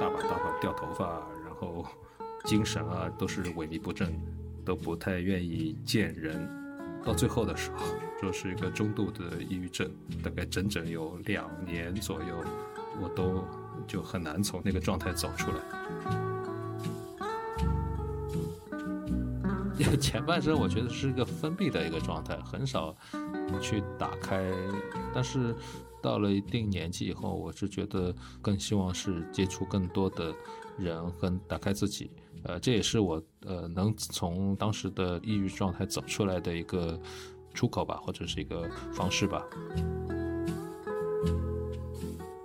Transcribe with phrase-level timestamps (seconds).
[0.00, 1.06] 大把大把掉头发，
[1.44, 1.84] 然后
[2.44, 4.12] 精神啊都是萎靡不振，
[4.64, 6.48] 都不太愿意见人。
[7.04, 7.86] 到最后的时候，
[8.20, 9.90] 就是一个中度的抑郁症，
[10.22, 12.44] 大概整整有两年左右，
[13.00, 13.44] 我都
[13.86, 15.58] 就很难从那个状态走出来。
[20.00, 22.94] 前半生我觉得是一个封闭的一个状态，很少
[23.60, 24.44] 去打开。
[25.14, 25.54] 但是
[26.02, 30.34] 到了一定年纪以后，我是觉得更希望是接触更多的
[30.78, 32.10] 人，跟打开自己。
[32.44, 36.98] 呃，这也是我呃能从当时的抑郁状态走出来的一个
[37.52, 39.44] 出口吧，或者是一个方式吧。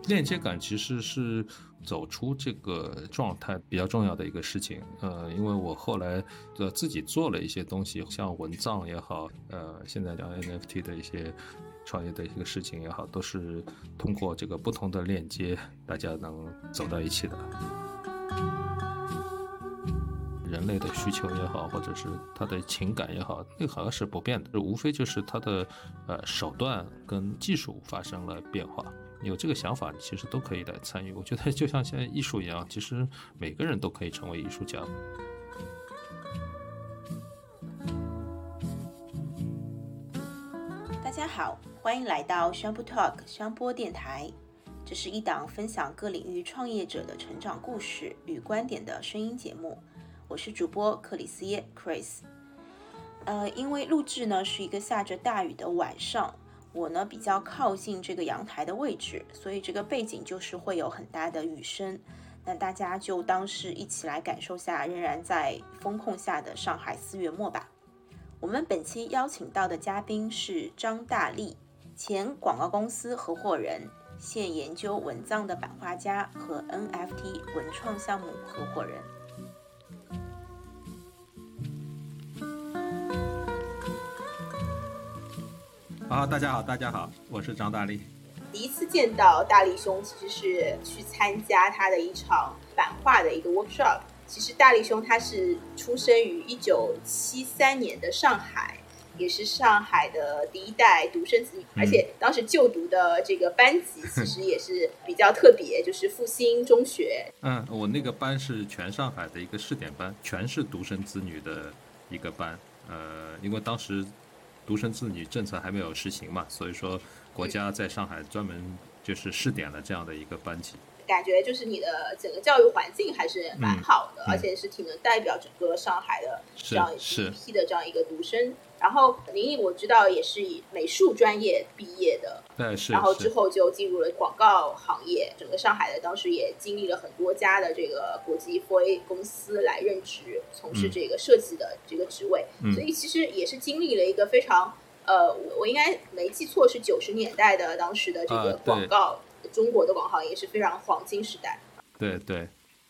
[0.07, 1.45] 链接感其实是
[1.81, 4.81] 走出这个状态比较重要的一个事情。
[4.99, 6.21] 呃，因为我后来
[6.57, 11.33] 呃自己做了一些东西，像文藏也好，呃，现在聊 NFT 的一些
[11.85, 13.63] 创业的一个事情也好，都是
[13.97, 17.37] 通过这个不同的链接，大家能走到一起的。
[20.49, 25.67] 人类的需求也好，或者是他的情感也好，那个好像是不变的，无非就是他的
[26.07, 28.85] 呃手段跟技术发生了变化。
[29.23, 31.11] 有这个想法，其实都可以来参与。
[31.13, 33.07] 我觉得就像现在艺术一样，其实
[33.39, 34.79] 每个人都可以成为艺术家。
[41.03, 44.31] 大家好，欢迎来到商播 Talk 商播电台。
[44.85, 49.77] 这是一档分享各领域创业者的成长故事与观点的声音节目。
[50.29, 52.19] 我是主播克里斯耶 Chris。
[53.25, 56.33] 呃，因为录制呢是一个下着大雨的晚上。
[56.71, 61.99] 我呢比较靠近这个阳台的位置，所以这个背景就是会有很大的雨声。
[62.45, 67.69] 那大家就当是一起来感受下仍然在风控下的上海四月末吧。
[68.39, 71.57] 我们本期邀请到的嘉宾是张大力，
[71.95, 73.87] 前广告公司合伙人，
[74.17, 78.99] 现研究文藏的版画家和 NFT 文创项目合伙人。
[86.09, 88.01] 好，大家好，大家好，我是张大力。
[88.51, 93.99] 第一次见到大力兄，其实是去参加他的一场版画的一个 workshop。
[94.25, 98.79] 其实大力兄他是出生于一九七三年的上海，
[99.17, 107.31] 也是上海的第一代独生子女，而且当时就读的这个班级其实也是比较特别，就是复兴中学。
[107.41, 111.73] 嗯，我那个班是全上海的一个试点班，全是独生子女的
[112.09, 112.57] 一个班。
[112.89, 114.05] 呃，因为当时。
[114.65, 116.97] 独生子女政策还没有实行嘛，所以说
[117.33, 120.75] 国家在上海专门就是试点了这样的一个班级。
[121.05, 128.53] 感觉就是你的整个教育环境还是蛮好的，而且是挺能代表整个上海的这样一批的这样一个独生。
[128.83, 132.91] 然后林毅我知道也是以美术专业毕业的，对是。
[132.91, 142.45] 然后之后就进入了广告行业，整个上海的当时也经历了很多家的这个国际 4A 公司来任职，从事这个设计的这个职位。
[142.75, 149.21] 所以其实也是经历了一个非常呃，我我应该没记错是九十年代的当时的这个广告。
[149.51, 151.59] 中国的广告也是非常黄金时代，
[151.99, 152.47] 对对，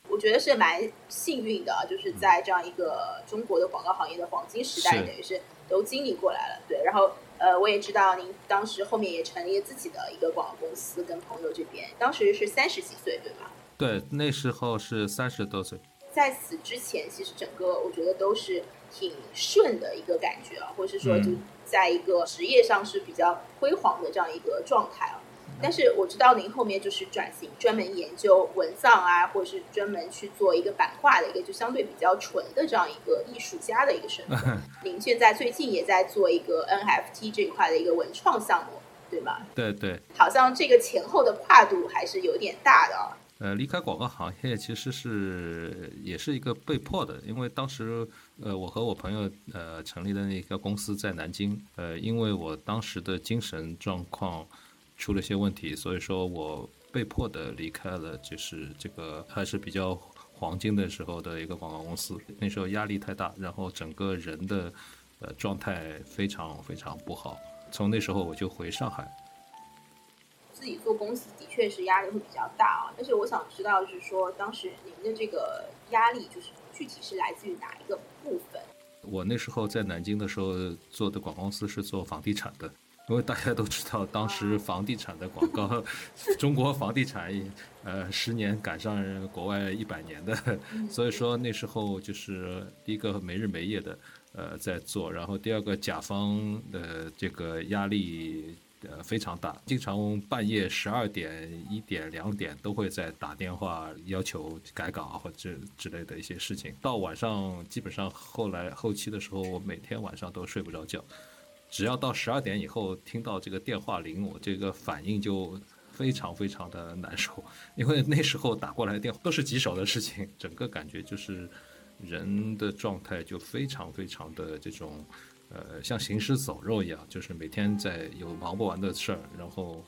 [0.07, 0.79] 我觉得是蛮
[1.09, 5.41] 幸运的，就是在这样一个中国的广告行业的黄金时代，等于是
[5.73, 6.61] 都经历过来了。
[6.67, 13.49] 对，然后呃，我也知道您当时后面也成立了自己的一个广告公司，跟朋友这边，当时是三十几岁，对吗？
[13.75, 15.79] 对，那时候是三十多岁。
[16.11, 21.31] 在此之前，其实整个我觉得都是挺顺的一个感觉啊，或是说就
[21.65, 25.19] 在一个职业上是比较辉煌的这样一个状态啊。
[25.61, 34.57] 但是我知道您后面就是转型，专门研究文藏啊，或者是专门去做一个版画的一个，就相对比较纯的这样一个艺术家的一个身份。
[34.83, 39.37] 您现在最近也在做一个 NFT 这一块的一个文创项目，对吗？
[39.55, 39.99] 对对。
[40.17, 43.17] 好像这个前后的跨度还是有点大的。
[43.39, 48.07] 呃，离开广告行业其实是也是一个被迫的，因为当时
[48.41, 54.45] 呃，我和我朋友呃成立的那个公司在南京，呃，因为我当时的精神状况。
[55.03, 59.93] 出了些问题，所以说我被迫的离开了，就是这个还是比较
[60.31, 62.17] 黄金的时候的一个广告公司。
[62.39, 64.71] 那时候压力太大，然后整个人的
[65.19, 67.37] 呃状态非常非常不好。
[67.69, 69.05] 从那时候我就回上海。
[70.53, 78.61] 自己做公司的确是压力会比较大啊，但是我想知道，就是说当时您的这个压力，就是具体是来自于哪一个部分？
[79.01, 80.53] 我那时候在南京的时候
[80.89, 82.73] 做的广告公司是做房地产的。
[83.09, 85.83] 因为大家都知道，当时房地产的广告，
[86.39, 87.33] 中国房地产，
[87.83, 90.35] 呃，十年赶上国外一百年的，
[90.89, 93.99] 所以说那时候就是第一个没日没夜的，
[94.33, 98.55] 呃，在做，然后第二个甲方的这个压力
[98.89, 106.73] 呃非常大，经常半夜十二点、一点、两点都会在打电话要求改稿或者之类的一些事情。
[106.81, 111.03] 到晚上基本上后来后期的时候，我每天晚上都睡不着觉，
[111.73, 115.59] 只要到十二点以后听到这个电话铃，我这个反应就
[115.91, 117.43] 非常非常的难受，
[117.75, 121.49] 因为那时候打过来的电话都是棘手的事情，整个感觉就是
[121.99, 125.03] 人的状态就非常非常的这种。
[125.49, 129.83] 呃，像行尸走肉一样，就是每天在有忙不完的事儿，然后，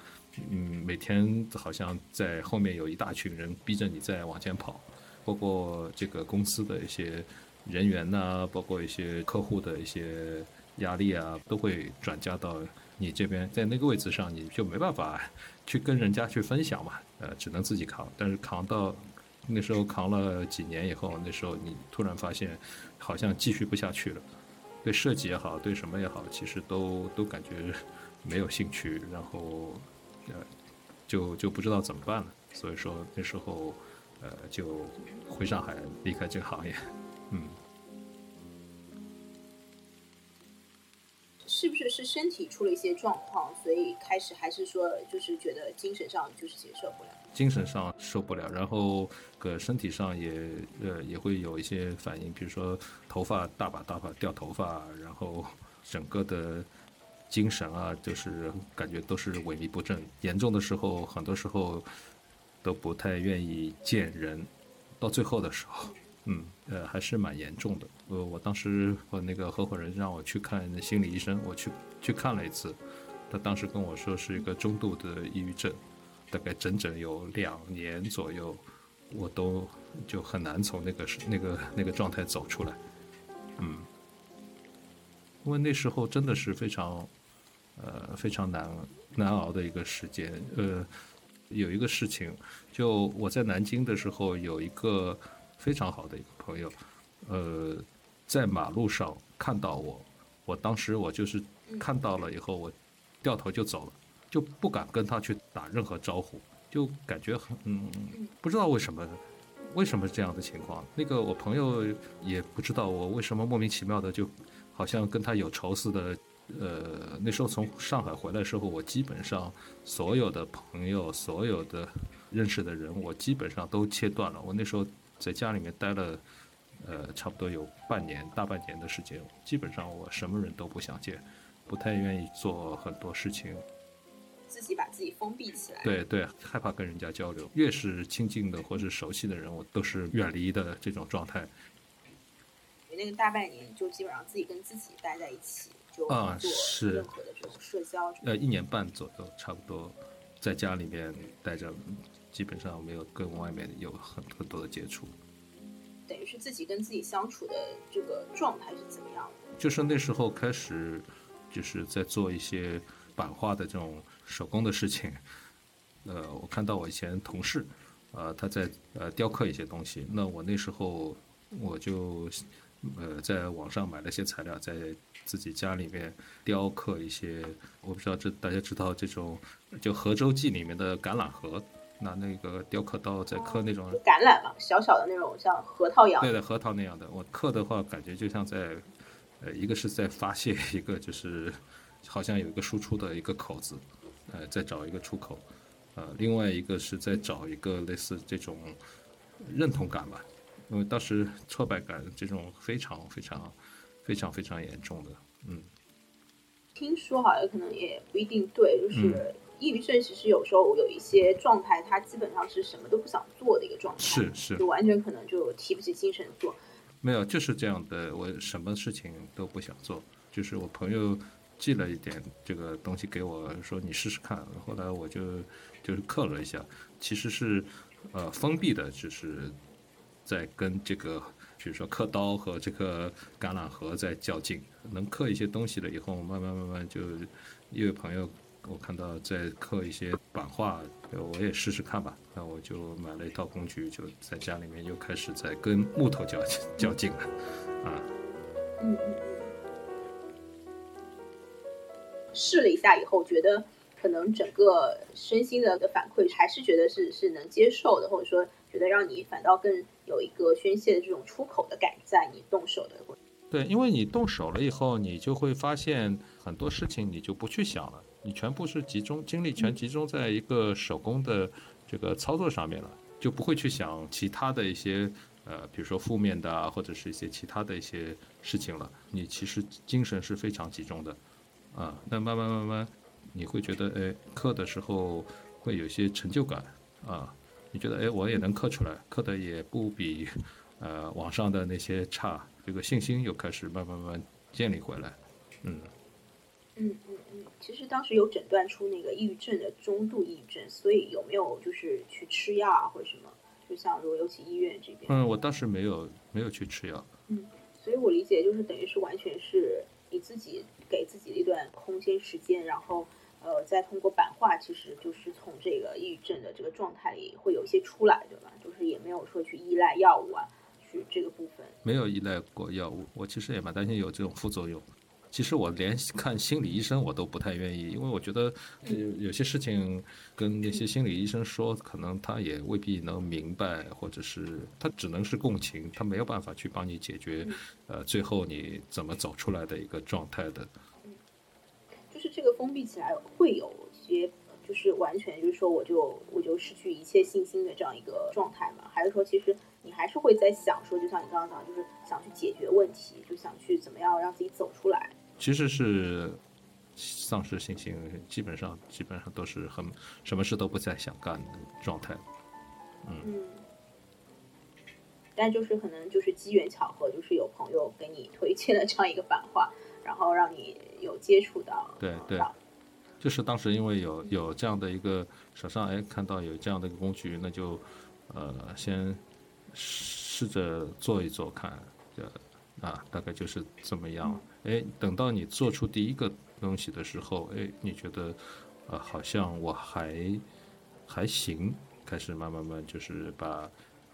[0.52, 4.80] 嗯，每天好像在后面有一大群人逼着你在往前跑，
[5.24, 7.24] 包括这个公司的一些
[7.68, 10.46] 人员呐，包括一些客户的一些
[10.78, 12.58] 压力啊，都会转嫁到
[12.98, 15.22] 你这边，在那个位置上，你就没办法
[15.66, 18.08] 去跟人家去分享嘛，呃，只能自己扛。
[18.18, 18.96] 但是扛到
[19.48, 22.58] 那时候扛了几年以后，那时候你突然发现，
[22.98, 24.22] 好像继续不下去了。
[24.84, 27.74] 对设计也好，对什么也好，其实都都感觉
[28.24, 29.74] 没有兴趣，然后
[30.28, 30.36] 呃，
[31.08, 32.28] 就就不知道怎么办了。
[32.54, 33.74] 所以说那时候
[34.22, 34.86] 呃，就
[35.28, 36.76] 回上海离开这个行业，
[37.32, 37.42] 嗯。
[41.58, 47.10] 是不是是身体出了一些状况，所以开始还是说就是觉得精神上就是接受不了？
[47.34, 49.10] 精神上受不了，然后
[49.40, 50.34] 个身体上也
[50.84, 55.46] 呃也会有一些反应，比如说头发大把大把掉头发，然后
[55.82, 56.62] 整个的
[57.30, 60.06] 精神啊，就是感觉都是萎靡不振。
[60.20, 61.82] 严重的时候，很多时候
[62.62, 64.46] 都不太愿意见人。
[65.00, 65.88] 到最后的时候，
[66.26, 67.88] 嗯呃还是蛮严重的。
[68.10, 72.76] 呃，我当时和那个合伙人让我去看心理医生，我去去看了一次，
[73.32, 75.74] 他当时跟我说是一个中度的抑郁症。
[76.32, 78.58] 大概整整有两年左右，
[79.14, 79.66] 我都
[80.08, 82.74] 就很难从那个那个那个状态走出来，
[83.60, 83.78] 嗯，
[85.46, 87.08] 因为那时候真的是非常，
[87.78, 88.70] 呃，非常难
[89.16, 90.34] 难熬的一个时间。
[90.58, 90.86] 呃，
[91.50, 92.36] 有一个事情，
[92.72, 95.18] 就我在南京的时候，有一个
[95.58, 96.72] 非常好的一个朋友，
[97.30, 97.76] 呃，
[98.28, 100.00] 在马路上看到我，
[100.46, 101.42] 我当时我就是
[101.80, 102.72] 看到了以后，我
[103.22, 103.94] 掉头就走了。
[104.28, 107.90] 就不敢跟他去打任何招呼，就感觉很嗯，
[108.42, 109.08] 不知道为什么，
[109.76, 110.84] 为什么这样的情况？
[110.94, 111.86] 那个我朋友
[112.22, 114.30] 也不知道我为什么莫名其妙的就，
[114.74, 116.18] 好像跟他有仇似的。
[116.60, 119.52] 呃，那时候从上海回来的时候，我基本上
[119.84, 121.88] 所有的朋友、所有的
[122.30, 124.40] 认识的人，我基本上都切断了。
[124.42, 124.86] 我那时候
[125.20, 126.20] 在家里面待了，
[126.88, 131.24] 呃，差不多有半年、大半年的时间，基本上我什么人都不想见，
[131.68, 133.56] 不太愿意做很多事情。
[134.48, 137.50] 自己把自己封闭起来，对对，害怕跟人家交流。
[137.56, 141.46] 越是亲近的或是熟悉的人，我都是远离的这种状态。
[142.90, 148.14] 你那个大半年就基本上自己跟自己待在一起，就啊是任何的这种社交。
[148.24, 149.92] 呃，一年半左右，差不多
[150.40, 151.14] 在家里面
[151.44, 151.74] 待着，
[152.36, 155.08] 基本上没有跟外面有很很多的接触。
[156.06, 157.54] 等于是自己跟自己相处的
[157.90, 159.58] 这个状态是怎么样的？
[159.58, 161.02] 就是那时候开始，
[161.50, 162.82] 就是在做一些
[163.16, 164.04] 版画的这种。
[164.28, 165.14] 手工的事情，
[166.06, 167.64] 呃，我看到我以前同事，
[168.12, 170.08] 呃，他在呃雕刻一些东西。
[170.12, 171.16] 那我那时候
[171.60, 172.28] 我就
[172.98, 174.74] 呃在网上买了些材料，在
[175.24, 176.12] 自己家里面
[176.44, 177.46] 雕刻一些。
[177.82, 179.38] 我不知道这大家知道这种
[179.80, 181.64] 就《河洲记》里面的橄榄核，
[182.00, 186.22] 拿那个雕刻刀在刻那种橄榄嘛，小小的那种像核桃一样。
[186.22, 187.10] 对的，核桃那样的。
[187.10, 188.76] 我刻的话，感觉就像在
[189.42, 191.54] 呃一个是在发泄，一个就是
[192.08, 193.76] 好像有一个输出的一个口子。
[194.34, 195.38] 呃，再找一个出口，
[195.94, 198.58] 呃，另外一个是在找一个类似这种
[199.56, 200.20] 认同感吧，
[200.70, 203.54] 因为当时挫败感这种非常非常
[204.04, 205.12] 非常非常严重的，
[205.48, 205.62] 嗯。
[206.74, 216.56] 听说好像可能也不一定对，就是抑郁症其实有时候有一些状态，他基本上是什么都不想做的一个状态，是是，就完全可能就提不起精神做。
[217.02, 221.18] 没有，就是这样的，我什么事情都不想做，就是我朋友。
[221.58, 224.46] 寄了一点这个东西给我，说你试试看。
[224.66, 225.22] 后来我就
[225.82, 226.64] 就是刻了一下，
[227.00, 227.64] 其实是
[228.12, 229.50] 呃封闭的，就是
[230.26, 231.18] 在跟这个
[231.58, 233.10] 比如说刻刀和这个
[233.40, 234.62] 橄榄核在较劲。
[234.92, 237.00] 能刻一些东西了以后，慢慢慢慢就
[237.72, 238.30] 一位朋友
[238.68, 240.82] 我看到在刻一些版画，
[241.12, 242.18] 我也试试看吧。
[242.34, 246.40] 那我就买了一套工具，就在家里面又开始在跟木头较
[246.78, 247.18] 较劲了，
[247.86, 248.02] 啊。
[248.82, 249.16] 嗯嗯。
[252.34, 253.64] 试了一下以后，觉得
[254.02, 262.96] 可能整个身心的的反馈还是觉得是是能接受的，或者说觉得让你反倒更有一个宣泄的这种出口的感，在你动手的。
[263.50, 271.50] 对，因为你动手了以后，你就会发现很多事情你就不去想了，你全部是集中精力全集中在一个手工的
[271.88, 272.90] 这个操作上面了，
[273.20, 275.10] 就不会去想其他的一些
[275.46, 278.92] 呃，比如说负面的啊，或者是一些其他的一些事情了。
[279.12, 281.16] 你其实精神是非常集中的，
[281.76, 282.88] 啊，那慢慢慢慢
[283.32, 285.24] 你会觉得，哎，刻的时候
[285.60, 286.66] 会有些成就感
[287.06, 287.32] 啊，
[287.72, 290.28] 你觉得，哎，我也能刻出来，刻的也不比
[290.80, 292.44] 呃网上的那些差。
[292.66, 295.14] 这个信心又开始慢慢慢慢建立回来，
[295.62, 295.80] 嗯，
[296.78, 296.96] 嗯
[297.60, 303.32] 其实当时有诊断出那个抑郁症的中度抑郁症，所以有没有就是去吃药啊或者什么？
[303.70, 313.08] 就像如果尤其医院这边，嗯，我当时没有没有去吃药，嗯，所以我理解就是等于是完全是你自己给自己的一段空间时间，然后
[313.42, 318.54] 呃再通过版画，其实就是从这个抑郁症的这个状态里会有一些出来，对吧？
[318.64, 320.48] 就是也没有说去依赖药物啊。
[320.88, 324.80] 去这个部分没有依赖过药物，我其实也蛮担心有这种副作用。
[325.36, 328.44] 其实我连看心理医生我都不太愿意，因为我觉得
[328.84, 330.02] 有有些事情
[330.34, 337.46] 跟那些心理医生说，可能他也未必能明白，或者是他只能是共情，他没有办法去帮你解决，
[337.88, 340.66] 呃，最后你怎么走出来的一个状态的。
[342.10, 344.32] 就是这个封闭起来会有些，
[344.66, 348.90] 就是完全就是说我就我就失去一切信心的这样一个状态嘛？
[348.90, 349.54] 还是说其实？
[349.84, 355.12] 你还是会在想说，就像你刚刚讲，就是想去解决问题，就想去怎么样让自己走出来。
[355.38, 356.34] 其实是
[356.96, 357.96] 丧失信心，
[358.28, 359.86] 基本上基本上都是很
[360.24, 362.16] 什么事都不再想干的状态。
[363.08, 363.44] 嗯。
[365.36, 369.72] 但就是可能就是机缘巧合，就是有朋友给你推荐了这样一个版画，
[370.04, 371.90] 然后让你有接触到。
[372.00, 372.40] 对对。
[373.20, 377.80] 就是当时因为有有这样的一个手上哎看到有这样的一个工具，那就
[378.34, 379.16] 呃先。
[379.78, 381.78] 试着做一做看，
[382.16, 382.32] 呃，
[382.80, 384.40] 啊，大概就是这么样。
[384.66, 388.36] 哎，等到你做出第一个东西的时候，哎，你觉得，
[388.88, 390.40] 呃，好像我还
[391.08, 391.74] 还行，
[392.06, 393.70] 开始慢慢慢就是把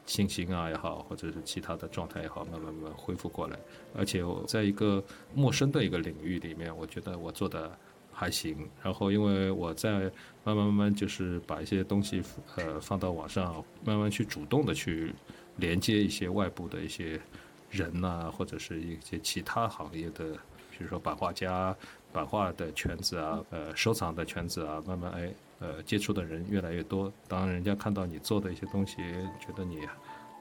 [0.05, 3.57] 信心啊也好，或者是其他的状态也好，慢慢慢慢恢复过来。
[3.95, 5.03] 而且我在一个
[5.33, 7.77] 陌生的一个领域里面，我觉得我做的。
[8.13, 10.01] 还行，然后因为我在
[10.43, 12.21] 慢慢慢慢就是把一些东西
[12.57, 15.15] 呃放到网上，慢慢去主动的去
[15.55, 17.19] 连接一些外部的一些
[17.71, 20.33] 人呐，或者是一些其他行业的，
[20.69, 21.75] 比如说版画家、
[22.13, 28.97] 版画的圈子啊，呃，收藏的圈子啊，慢慢哎呃接触的人越来越多，当人家看到你做的一些东西，
[29.39, 29.87] 觉得你。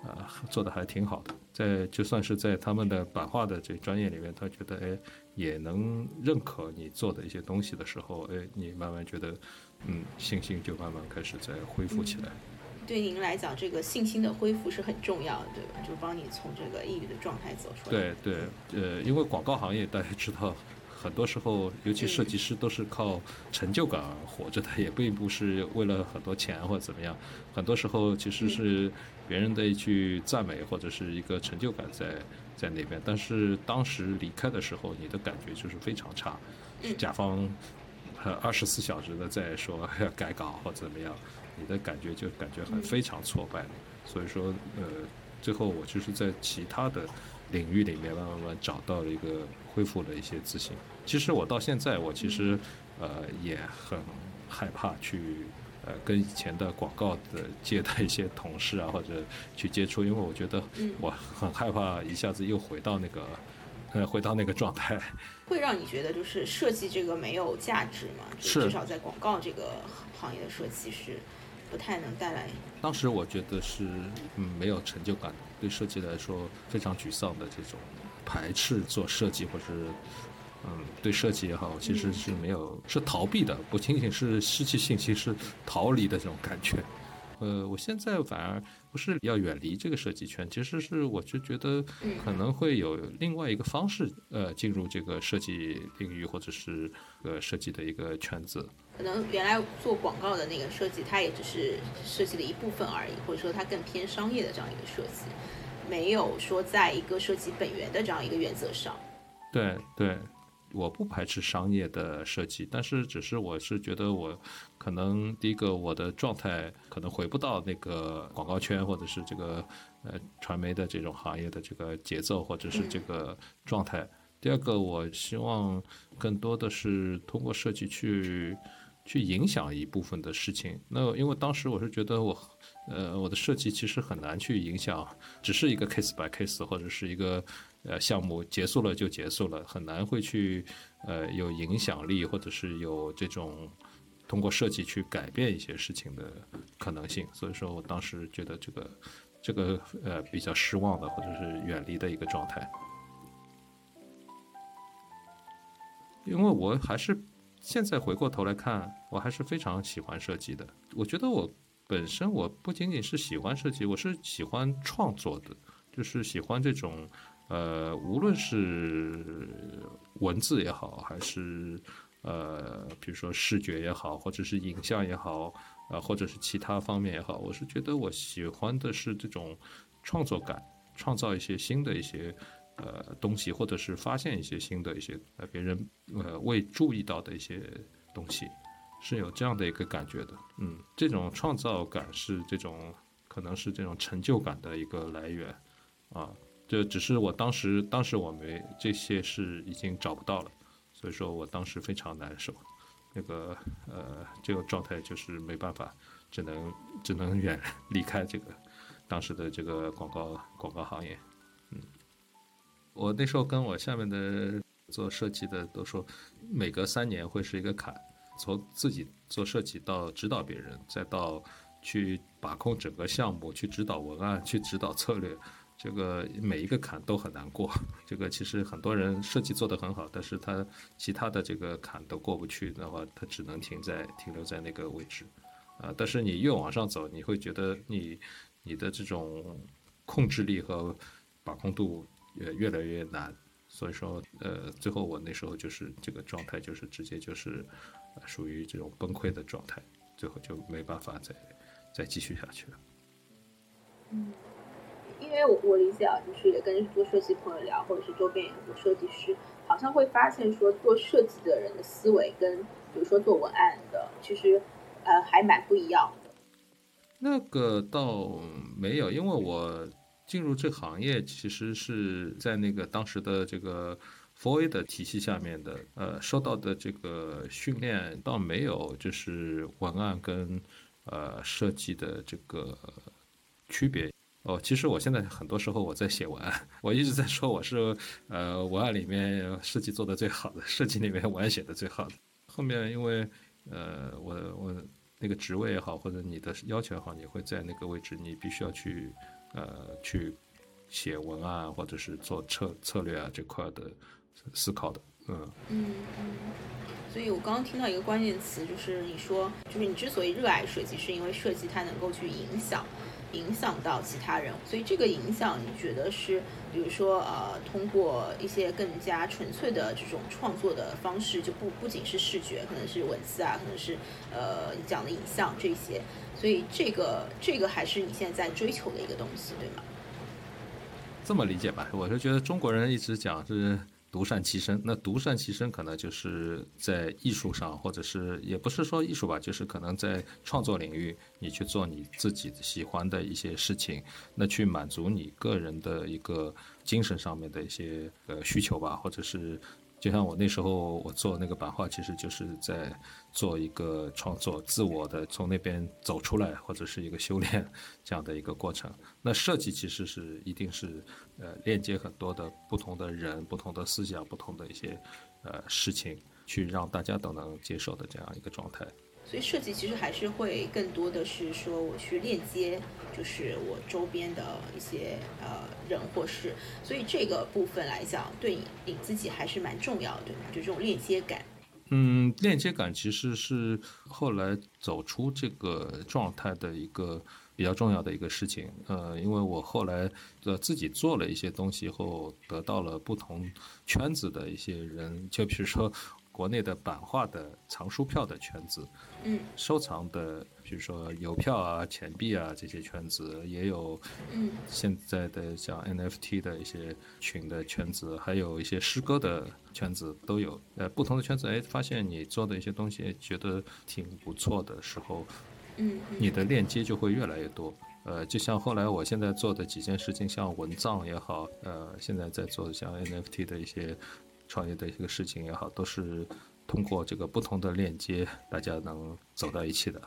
[0.00, 4.98] 啊，做的还挺好的，在就算是在他们的版画的这专业里面，他觉得哎，
[5.34, 9.34] 也能认可你做的一些东西的时候，哎，你慢慢觉得，
[9.84, 12.32] 嗯，信心就慢慢开始在恢复起来。
[12.90, 15.80] 对您来讲，这个信心的恢复是很重要的，对吧？
[15.86, 17.96] 就帮你从这个抑郁的状态走出来。
[17.96, 20.56] 对对，呃，因为广告行业大家知道。
[21.00, 23.20] 很多时候，尤其设计师都是靠
[23.52, 27.16] 成就感活着的，也并不是为了很多钱或者怎么样。
[27.54, 28.90] 很多时候其实是
[29.28, 32.06] 别人的一句赞美或者是一个成就感在
[32.56, 33.00] 在那边。
[33.04, 36.36] 但是当时离开的时候，你的感觉就是非常差。
[36.98, 37.48] 甲方
[38.42, 41.14] 二十四小时的在说要改稿或怎么样，
[41.60, 43.66] 你的感觉就感觉很非常挫败。
[44.06, 44.84] 所以说，呃，
[45.42, 47.02] 最后我就是在其他的
[47.50, 49.28] 领域里面慢慢慢找到了一个。
[49.72, 50.72] 恢复了一些自信。
[51.06, 52.58] 其实我到现在，我其实，
[52.98, 54.00] 呃，也很
[54.48, 55.46] 害怕去，
[55.86, 59.22] 呃，跟以前的广告的界的一些同事啊，或者
[59.56, 60.60] 去接触，因为我觉得
[61.00, 63.28] 我很害怕一下子又回到那个，
[63.92, 65.00] 呃，回到那个状态。
[65.46, 68.24] 会让你觉得就是设计这个没有价值吗？
[68.40, 68.62] 是。
[68.62, 69.74] 至少在广告这个
[70.20, 71.20] 行业的设计是
[71.70, 72.48] 不太能带来。
[72.82, 73.88] 当时我觉得是，
[74.36, 77.78] 嗯，没有成就感，对设计来说非常沮丧的这种。
[78.22, 79.86] 排斥做设计，或者是
[80.64, 85.34] 嗯，对设计也好，其实是没有是逃避的，不仅仅是失去信心，是
[85.66, 86.76] 逃离的这种感觉。
[87.40, 88.62] 呃，我现在反而
[88.92, 91.82] 不是要远离这个设计圈，其实是我就觉得
[92.22, 96.92] 可能会有另外一个方式，呃，进入这个设计领域或者是
[97.24, 98.68] 呃设计的一个圈子。
[99.00, 105.24] 可能原来做广告的那个设计，它也只是设计的一部分而已，或者说它更偏商业的这样一个设计。
[105.88, 108.94] 没有说在一个设计本源的这样一个原则上，
[109.50, 110.18] 对对，
[110.74, 114.38] 我不排斥商业的设计，但是只是我是觉得我
[114.76, 119.66] 可能第一个我的状态可能回不到那个广告圈或者是这个
[120.04, 124.06] 呃传媒的这种行业的这个节奏或者是这个状态。
[124.42, 125.82] 第二个，我希望
[126.18, 128.56] 更多的是通过设计去
[129.04, 130.80] 去影响一部分的事情。
[130.88, 132.36] 那因为当时我是觉得我。
[132.88, 135.06] 呃，我的设计其实很难去影响，
[135.42, 137.44] 只是一个 case by case 或者是一个
[137.84, 140.64] 呃项目结束了就结束了，很难会去
[141.06, 143.70] 呃有影响力或者是有这种
[144.26, 146.32] 通过设计去改变一些事情的
[146.78, 147.28] 可能性。
[147.32, 148.90] 所以说我当时觉得这个
[149.40, 152.68] 这个呃比较失望的或者是远离的一个状态，
[156.24, 157.16] 因为我还是
[157.60, 160.66] 现在回过头来看，我还是非常喜欢设计的。
[160.96, 161.48] 我觉得我。
[161.86, 165.50] 本身我不仅仅是喜欢设计，我是喜欢创作的，
[165.90, 167.10] 就是喜欢这种，
[167.48, 169.50] 呃，无论是
[170.20, 171.76] 文字也好，还是
[172.22, 175.52] 呃，比如说视觉也好，或者是影像也好，
[175.88, 179.58] 啊，或者是其他方面也好，我是觉得我喜欢的是这种
[180.04, 180.62] 创作感，
[180.94, 182.32] 创造一些新的一些
[182.82, 187.62] 呃东西，或者是发现一些新的一些呃别人呃未注意到的一些
[188.14, 188.46] 东西。
[189.02, 192.94] 是有这样的一个感觉的，嗯，这种创造感是这种，
[193.28, 195.48] 可能是这种成就感的一个来源，
[196.10, 196.30] 啊，
[196.68, 200.52] 这只是我当时，当时我没这些是已经找不到了，
[200.92, 202.54] 所以说我当时非常难受，
[203.14, 203.56] 那个
[203.88, 205.96] 呃，这个状态就是没办法，
[206.30, 206.70] 只能
[207.02, 207.58] 只能远
[207.88, 208.54] 离开这个
[209.08, 211.29] 当时的这个广告广告行业，嗯，
[213.00, 216.04] 我那时候跟我下面的做设计的都说，
[216.50, 217.94] 每隔三年会是一个坎。
[218.38, 221.42] 从自己做设计到指导别人，再到
[221.80, 225.34] 去把控整个项目，去指导文案，去指导策略，
[225.78, 227.70] 这个每一个坎都很难过。
[228.04, 230.66] 这个其实很多人设计做得很好，但是他
[230.98, 235.24] 其他的这个坎都过不去的话，他只能停在停留在那个位置。
[235.78, 238.18] 啊，但是你越往上走，你会觉得你
[238.62, 239.58] 你的这种
[240.04, 240.94] 控制力和
[241.42, 242.06] 把控度
[242.40, 243.32] 越越来越难。
[243.68, 247.64] 所以说，呃，最后我那时候就是这个状态，就是直接就是。
[248.26, 249.80] 属于这种崩溃的状态，
[250.16, 251.32] 最后就没办法再
[251.94, 252.78] 再继续下去了。
[254.10, 254.32] 嗯，
[255.20, 259.34] 因为我我理解啊，就是也跟做设计朋友聊，或者是周边有设计师，
[259.68, 262.60] 好像会发现说，做设计的人的思维跟
[262.92, 264.60] 比如说做文案的，其实
[265.04, 266.30] 呃还蛮不一样的。
[267.20, 268.40] 那个倒
[268.76, 269.88] 没有，因为我
[270.30, 273.98] 进入这行业其实是在那个当时的这个。
[274.42, 280.58] 4A 的体系下面的，呃，受到的这个训练倒没有，就是文案跟
[281.04, 282.74] 呃设计的这个
[283.68, 284.10] 区别。
[284.44, 287.94] 哦，其实我现在很多时候我在写文案，我一直在说我是
[288.28, 292.14] 呃文案里面设计做的最好的，设计里面文案写的最好的。
[292.46, 293.28] 后面因为
[293.70, 294.84] 呃我我
[295.18, 299.12] 那个职位也好，或者你的要求也好，你会在那个位置，你必须要去
[299.54, 300.34] 呃去
[300.88, 303.82] 写文案或者是做策策略啊这块的。
[304.54, 305.86] 思考的，嗯嗯
[306.18, 306.24] 嗯，
[307.12, 312.86] 所以我刚刚听到一个关键词，就是你说，就是你之所以热爱设计，是因为设计它能够去影响，
[313.32, 314.52] 影响到其他人。
[314.64, 323.96] 所以这个影响，你觉得是，比如说，呃，通过一些更加纯粹的这种创作的方式，就不不仅是视觉，可能是文字啊，可能是
[324.32, 326.00] 呃你讲的影像这些。
[326.36, 329.82] 所以这个这个还是你现在在追求的一个东西，对吗？
[331.24, 333.78] 这么理解吧，我是觉得中国人一直讲是。
[334.10, 344.02] 独善其身，那独善其身可能就是在艺术上，或者是也不是说艺术吧，就是可能在创作领域，你去做你自己喜欢的一些事情，
[344.34, 349.60] 那去满足你个人的一个精神上面的一些呃需求吧，或者是。
[350.00, 352.90] 就像我那时候我做那个版画，其实就是在
[353.32, 357.70] 做一个创作，自我的从那边走出来，或者是一个修炼
[358.02, 358.90] 这样的一个过程。
[359.20, 361.04] 那设计其实是一定是
[361.40, 365.00] 呃链接很多的不同的人、不同的思想、不同的一些
[365.42, 368.86] 呃事情，去让大家都能接受的这样一个状态。
[369.22, 372.80] 所以设计其实还是会更多的是说我去链接，
[373.16, 380.40] 就是我周边的一些呃人或事，所以这个部分来讲，对你自己还是蛮重要的，对吗？
[380.52, 381.44] 就这种链接感。
[381.92, 387.24] 嗯，链接感其实是后来走出这个状态的一个
[387.60, 388.70] 比较重要的一个事情。
[388.86, 390.10] 呃，因为我后来
[390.44, 393.46] 呃自己做了一些东西后，得到了不同
[393.84, 395.92] 圈子的一些人，就比如说。
[396.32, 398.88] 国内的版画的藏书票的圈子，
[399.24, 404.00] 嗯，收藏的，比如说邮票啊、钱币啊这些圈子也有，
[404.32, 410.58] 嗯，现在的像 NFT 的一些群的圈子，还有一些诗歌的圈子都有。
[410.76, 415.26] 呃，不同的圈子，哎，发现你做的一些东西觉得挺不错的时候，
[415.80, 417.74] 嗯，你的链接就会越来越多。
[418.04, 423.96] 呃，就像后来我现在做的几件事情，像文藏也好，呃，现在在做的像 NFT 的一些。
[424.52, 426.26] 创业的一个事情也好，都是
[426.66, 430.02] 通过这个不同的链接，大家能走到一起的。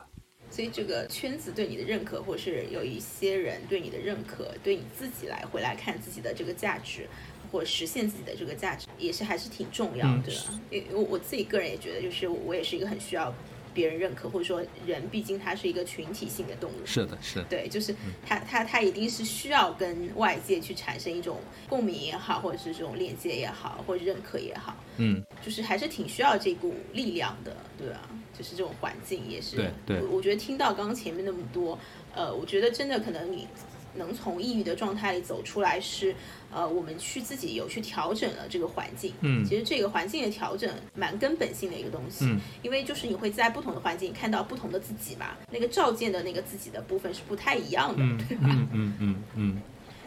[0.50, 7.08] 所以这个圈子对你的认可，或是有一些人对你的认可，对你自己来回来看自己的这个价值，
[7.50, 10.30] 或实现自己的这个价值，也是还是挺重要的。
[10.70, 13.32] 因为我自己个人也觉得，就是我也是一个很需要。
[13.74, 16.86] 别人认可，或者说人，毕竟它是一个群体性的动物。
[16.86, 17.44] 是的，是。
[17.50, 24.74] 对，就是它，它，它一定是需要跟外界去产生一种共鸣也好，或者是这种链接也好，或者认可也好。
[24.98, 25.22] 嗯。
[25.44, 28.08] 就是还是挺需要这股力量的，对吧？
[28.32, 29.56] 就是这种环境也是。
[29.56, 30.02] 对对。
[30.04, 31.78] 我觉得听到刚刚前面那么多，
[32.14, 33.48] 呃，我觉得真的可能你。
[33.96, 36.12] 能从抑郁的状态里走出来，是
[36.54, 39.12] 呃，我们去自己有去调整了这个环境。
[39.22, 42.26] 嗯，其实这个环境的调整蛮根本性的一个东西。
[42.26, 48.46] 嗯，因为就是你会在不同的环境看到不同的自己嘛，那个照见的那个自己的部分是不太一样的，对吧？
[48.48, 49.62] 嗯嗯嗯嗯。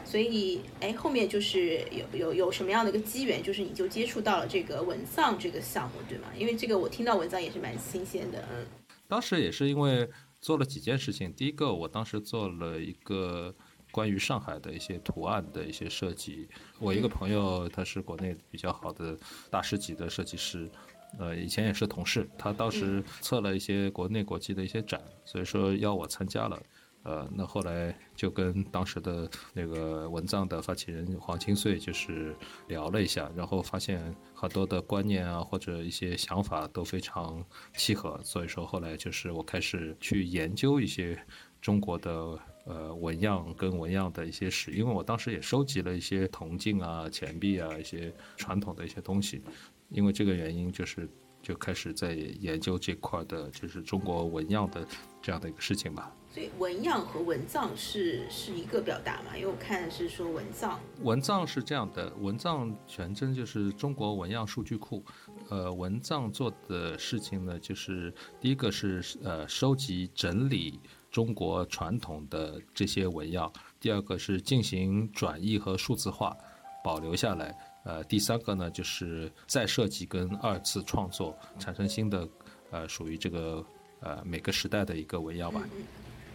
[0.05, 6.27] 所以，哎，后面就是有有有什么样的一个机缘，就是你就接触到了这个文藏这个项目，对吗？
[6.37, 8.47] 因为这个我听到文藏也是蛮新鲜的。
[8.49, 8.65] 嗯，
[9.09, 13.53] 当时也是因为做了几件事情，第一个，我当时做了一个。
[13.91, 16.47] 关于上海的一些图案的一些设计，
[16.79, 19.17] 我一个朋友他是国内比较好的
[19.49, 20.69] 大师级的设计师，
[21.17, 26.61] 呃，以前也是同事，他当时测了一些国内国际的一些展，所以说邀我参加了，
[27.03, 32.35] 呃，那后来就跟当时的那个文藏的发起人黄清穗就是
[32.67, 37.43] 聊了一下，然后发现很多的观念啊或者一些想法都非常
[37.75, 41.17] 契合，所以说后来就是我开始去研究一些
[41.61, 42.37] 中国的。
[42.67, 49.41] 呃，纹样跟纹样的一些史，因为我当时也收集了一些铜镜啊、钱币啊一些传统的一些东西，
[49.89, 51.07] 因为这个原因，就是
[51.41, 54.85] 就开始在研究这块的，就是中国纹样的
[55.21, 56.13] 这样的一个事情吧。
[56.29, 59.35] 所以纹样和纹藏是是一个表达嘛？
[59.35, 65.03] 因为我看是说纹藏，纹藏是这样的，纹藏全称就是中国纹样数据库。
[65.49, 70.81] 呃，纹藏做的事情呢，就是第一个是呃收集整理。
[71.17, 76.37] 中国传统的这些纹样，第二个是进行转译和数字化，
[76.83, 77.57] 保留下来。
[77.85, 82.29] 呃，第三个呢，就是再设计跟二次创作，产生新的，
[82.69, 83.65] 呃，属于这个
[84.01, 85.59] 呃每个时代的一个纹样吧。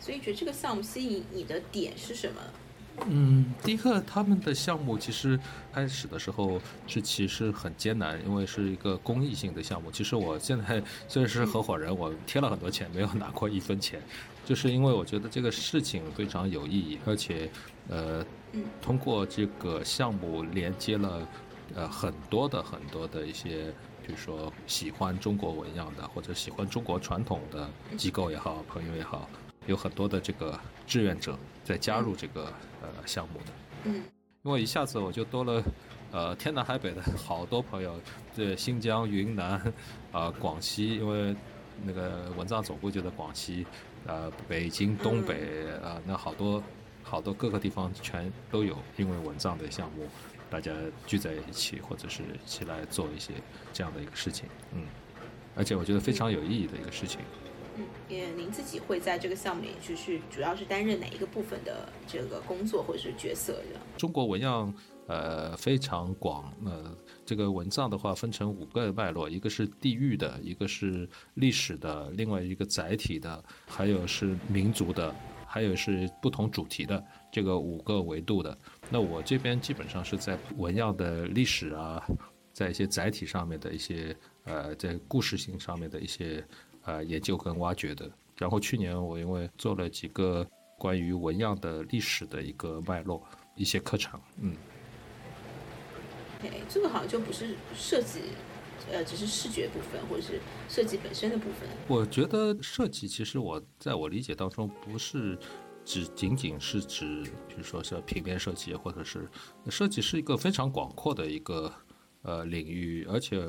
[0.00, 2.40] 所以，觉得这个项目吸引你的点是什么？
[3.06, 5.38] 嗯，第一个，他们的项目其实
[5.72, 9.92] 开始的时候是其实很艰难，因为是一个公益性的项目。
[9.92, 14.02] 其实我现在虽然是合伙人，我贴了很多钱，没有拿过一分钱，
[14.52, 17.50] 就是因为我觉得这个事情非常有意义，而且，
[17.88, 18.22] 呃，
[18.82, 21.26] 通过这个项目连接了，
[21.74, 23.72] 呃，很多的很多的一些，
[24.06, 29.26] 比如说喜欢中国纹样的或者喜欢中国传统的机构也好，朋友也好。
[29.66, 31.34] 有很多的这个志愿者
[31.64, 33.52] 在加入这个呃项目的，
[33.84, 34.04] 嗯，
[34.42, 35.62] 因为一下子我就多了，
[36.10, 37.98] 呃天南海北的好多朋友，
[38.36, 39.72] 这新疆、云南，
[40.12, 41.34] 啊广西，因为
[41.84, 43.66] 那个文藏总部就在广西，
[44.06, 46.62] 呃北京、东北，啊那好多
[47.02, 50.06] 好多各个地方全都有，英文文藏的项目，
[50.50, 50.72] 大家
[51.06, 53.32] 聚在一起或者是一起来做一些
[53.72, 54.82] 这样的一个事情，嗯，
[55.54, 57.20] 而且我觉得非常有意义的一个事情。
[57.78, 63.80] 嗯，也您自己会在这个项目里，就是主要是担任哪一个部分的这个工作或者是角色的？
[63.96, 64.72] 中国纹样
[65.06, 75.14] 呃非常广，呃，这个文藏的话分成五个脉络，一个是地域的，一个是历史的，另外一个载体的，还有是民族的，
[75.46, 78.56] 还有是不同主题的，这个五个维度的。
[78.90, 82.04] 那我这边基本上是在纹样的历史啊，
[82.52, 86.44] 在一些载体上面的一些呃，在故事性上面的一些。
[86.84, 88.10] 呃，研究跟挖掘的。
[88.36, 90.44] 然后去年我因为做了几个
[90.76, 93.22] 关于纹样的历史的一个脉络，
[93.54, 94.52] 一些课程，嗯。
[96.68, 98.20] 这个好像就不是设计，
[98.90, 101.68] 呃，只是视觉部分，或者是设计本身的部分。
[101.88, 105.38] 我觉得设计其实我在我理解当中不是
[105.84, 109.28] 只仅仅是指，比如说像平面设计，或者是
[109.68, 111.72] 设计是一个非常广阔的一个。
[112.24, 113.44] 呃，领域，而且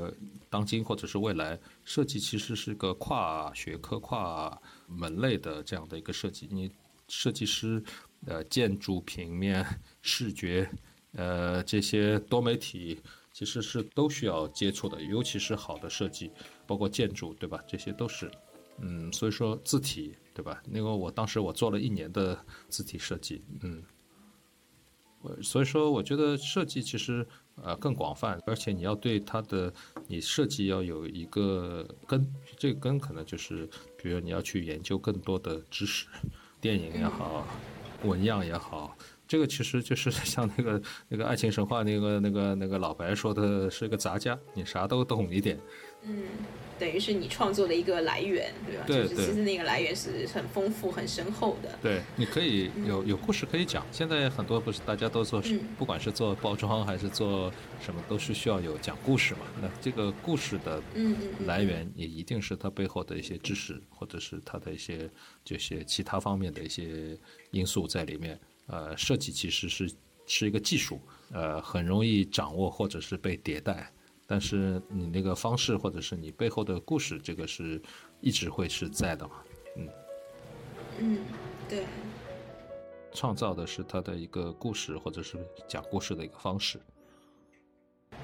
[0.49, 6.47] 当今或者是未来，设计其实是个跨学科、跨门类的这样的一个设计。
[6.49, 6.71] 你
[7.07, 7.83] 设计师，
[8.25, 9.63] 呃，建筑、平面、
[10.01, 10.67] 视觉，
[11.15, 12.99] 呃，这些多媒体
[13.31, 16.31] 其实是都需要接触的，尤其是好的设计，
[16.67, 17.63] 包括建筑，对吧？
[17.67, 18.29] 这些都是，
[18.79, 20.61] 嗯，所以说字体，对吧？
[20.71, 22.37] 因为我当时我做了一年的
[22.69, 23.83] 字体设计，嗯，
[25.21, 27.25] 我所以说我觉得设计其实。
[27.61, 29.71] 呃，更广泛，而且你要对它的
[30.07, 36.07] 你设计要有一个根，这个根可能就是，比如你要去研究更多的知识，
[36.59, 37.45] 电影也好，
[38.03, 38.97] 纹样也好，
[39.33, 45.59] 这个其实就是 像那个那个爱情神话那个那个那个老白说的，是个杂家，你啥都懂一点。
[46.03, 46.21] 嗯。
[46.79, 48.83] 等于是你创作的一个来源，对吧？
[48.85, 51.69] 对就是其实那个来源是很丰富、很深厚的。
[51.81, 53.85] 对，你可以有有故事可以讲。
[53.91, 55.41] 现在很多不是大家都做，
[55.77, 59.41] 不管是做包装还是做什么，都是需要有讲故事嘛。
[59.61, 60.81] 那这个故事的
[61.45, 65.09] 来源也一定是它背后的一些知识，或者是它的一些
[65.43, 67.17] 这些其他方面的一些
[67.51, 68.37] 因素在里面。
[68.67, 69.93] 呃，设计其实是
[70.25, 70.99] 是一个技术，
[71.31, 73.91] 呃，很容易掌握或者是被迭代。
[74.25, 77.81] 但是你那个方式，或者是你背后的故事，这个是
[78.21, 79.35] 一直会是在的嘛？
[79.75, 79.89] 嗯，
[80.99, 81.17] 嗯，
[81.67, 81.85] 对，
[83.13, 86.79] 创造的是他的一个故事，或者是讲故事的一个方式。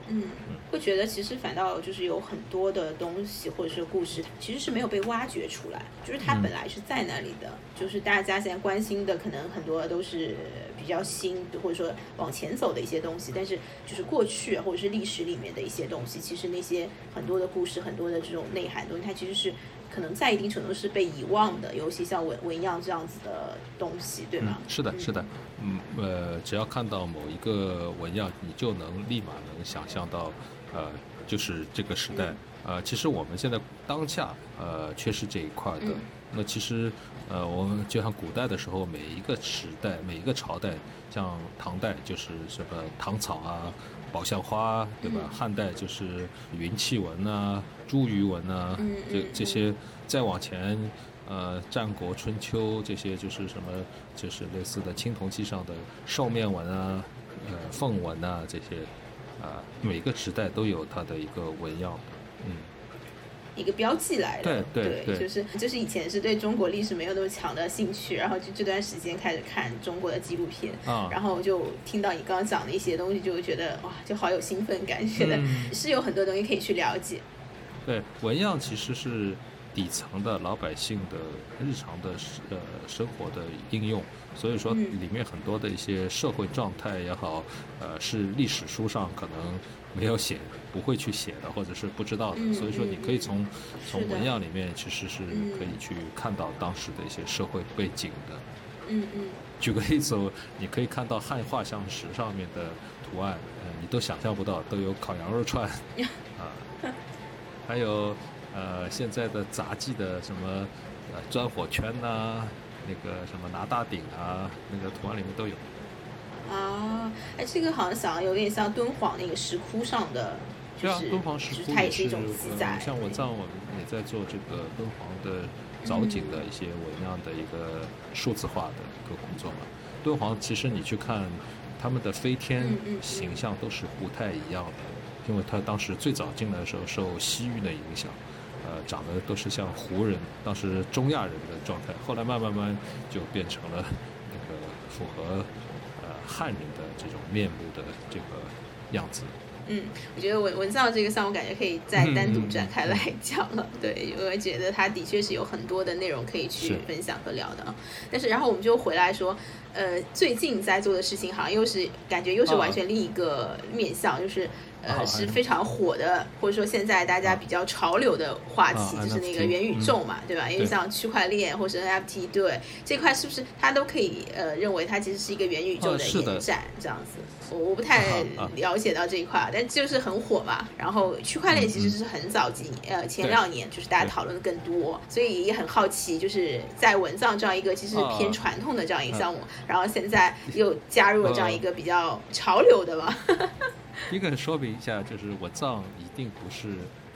[0.09, 0.23] 嗯，
[0.71, 10.35] 会觉得其实反倒就是有很多的东西或者是故事，其实是没有被挖掘出来，就是它本来是在那里的，就是大家现在关心的可能很多都是
[10.77, 19.53] 比较新或者说往前走的一些东西，但是就是过去或者是历史里面的一些东西，其实那些很多的故事，很多的这种内涵东西，它其实是。
[19.99, 24.57] 可能在一定程度是被遗忘的，尤其像文文样这样子的东西，对吗？
[24.65, 25.25] 是的，是的，
[25.61, 30.31] 嗯，呃，只要看到某一个纹样，你就能立马能想象到，
[30.73, 30.89] 呃，
[31.27, 32.33] 就是这个时代。
[32.65, 35.87] 呃，其实我们现在当下，呃，缺失这一块的。
[36.31, 36.89] 那其实，
[37.27, 40.75] 呃，我们就像古代的时候，每一个时代，每一个朝代，
[41.11, 43.73] 像唐代就是什么唐草啊。
[44.11, 45.19] 宝相花，对吧？
[45.31, 48.79] 汉代就是云气纹啊、茱萸纹啊，
[49.11, 49.73] 这这些
[50.05, 50.77] 再往前，
[51.27, 53.71] 呃，战国春秋这些就是什么，
[54.15, 55.73] 就是类似的青铜器上的
[56.05, 57.03] 兽面纹啊、
[57.49, 58.81] 呃凤纹啊这些，
[59.41, 61.99] 啊，每个时代都有它的一个纹样，
[62.45, 62.51] 嗯。
[63.55, 70.73] 一个标记来的，对对，就是就是以前是对中国历史没有那么强的兴趣，然后就这段时间开始看中国的纪录片，
[71.11, 75.37] 然后就听到你刚刚讲的一些东西，就觉得哇，就好有兴奋感，觉得
[75.73, 77.19] 是有很多东西可以去了解。
[77.89, 79.35] 对，纹样其实是
[79.73, 81.17] 底层的老百姓的
[81.59, 82.11] 日常的
[82.51, 84.03] 呃生活的应用，
[84.35, 87.43] 所以说里面很多的一些社会状态也好，
[87.79, 89.57] 呃，是历史书上可能。
[89.95, 90.37] 没有写，
[90.71, 93.43] 不会去写的，或者是不知道的，所以说你可以从
[93.89, 95.23] 从纹样里面其实是
[95.57, 98.35] 可以去看到当时的一些社会背景的。
[98.89, 99.27] 嗯嗯。
[99.59, 100.15] 举个例子，
[100.59, 102.69] 你可以看到汉画像石上面的
[103.03, 105.75] 图案，呃，你都想象不到，都有烤羊肉串啊，
[107.69, 108.15] 还有
[108.55, 110.65] 呃现在的杂技的什么
[111.13, 112.41] 呃钻火圈呐，
[112.87, 115.53] 那个什么拿大顶啊，那个图案里面都有。
[116.51, 120.35] 啊，哎，这个好像想有点像敦煌那个石窟上的，
[120.81, 122.79] 就是敦煌石窟它也是一种记载。
[122.83, 125.47] 像我藏，我们也在做这个敦煌的
[125.83, 129.57] 藻井的一些纹样的一个数字化的一个工作嘛。
[130.03, 131.27] 敦煌其实你去看
[131.79, 132.65] 他们的飞天
[132.99, 134.83] 形象都是不太一样的，
[135.27, 138.09] 因为他当时最早进来的时候受西域的影响，
[138.65, 142.77] 呃，长得都是像胡人，当时中亚人的状态，后来慢慢慢
[143.09, 143.85] 就变成了
[144.31, 145.43] 那个符合
[146.03, 146.09] 呃。
[146.31, 148.23] 汉人的这种面目的这个
[148.91, 149.23] 样子，
[149.67, 149.81] 嗯，
[150.15, 157.73] 我觉得文文造这个项目感觉可以再单独展开来讲了， 对，因为觉得它的确是有很多的内容可以去分享和聊的啊。
[158.11, 159.35] 但是然后我们就回来说，
[159.73, 164.49] 呃，最近在做的事情好像又是感觉又是完全另一个面向，就是。
[164.81, 170.49] 呃，是非常火的，或者说现在大家比较潮流的话题，就是那个元宇宙嘛，对吧？
[170.49, 177.19] 因为像区块链或者 NFT，对这块是不是它都可以呃认为它其实是一个元宇宙的延展这样子？
[177.51, 178.23] 我我不太
[178.55, 180.65] 了解到这一块，但就是很火嘛。
[180.77, 193.15] 然后区块链其实是很早几年，呃，前两年就是大家讨论的更多，所以也很好奇，就是在文藏这样一个其实偏传统的这样一个项目，然后现在又加入了这样一个比较潮流的嘛。
[194.11, 196.69] 一个说明一下，就是文藏一定不是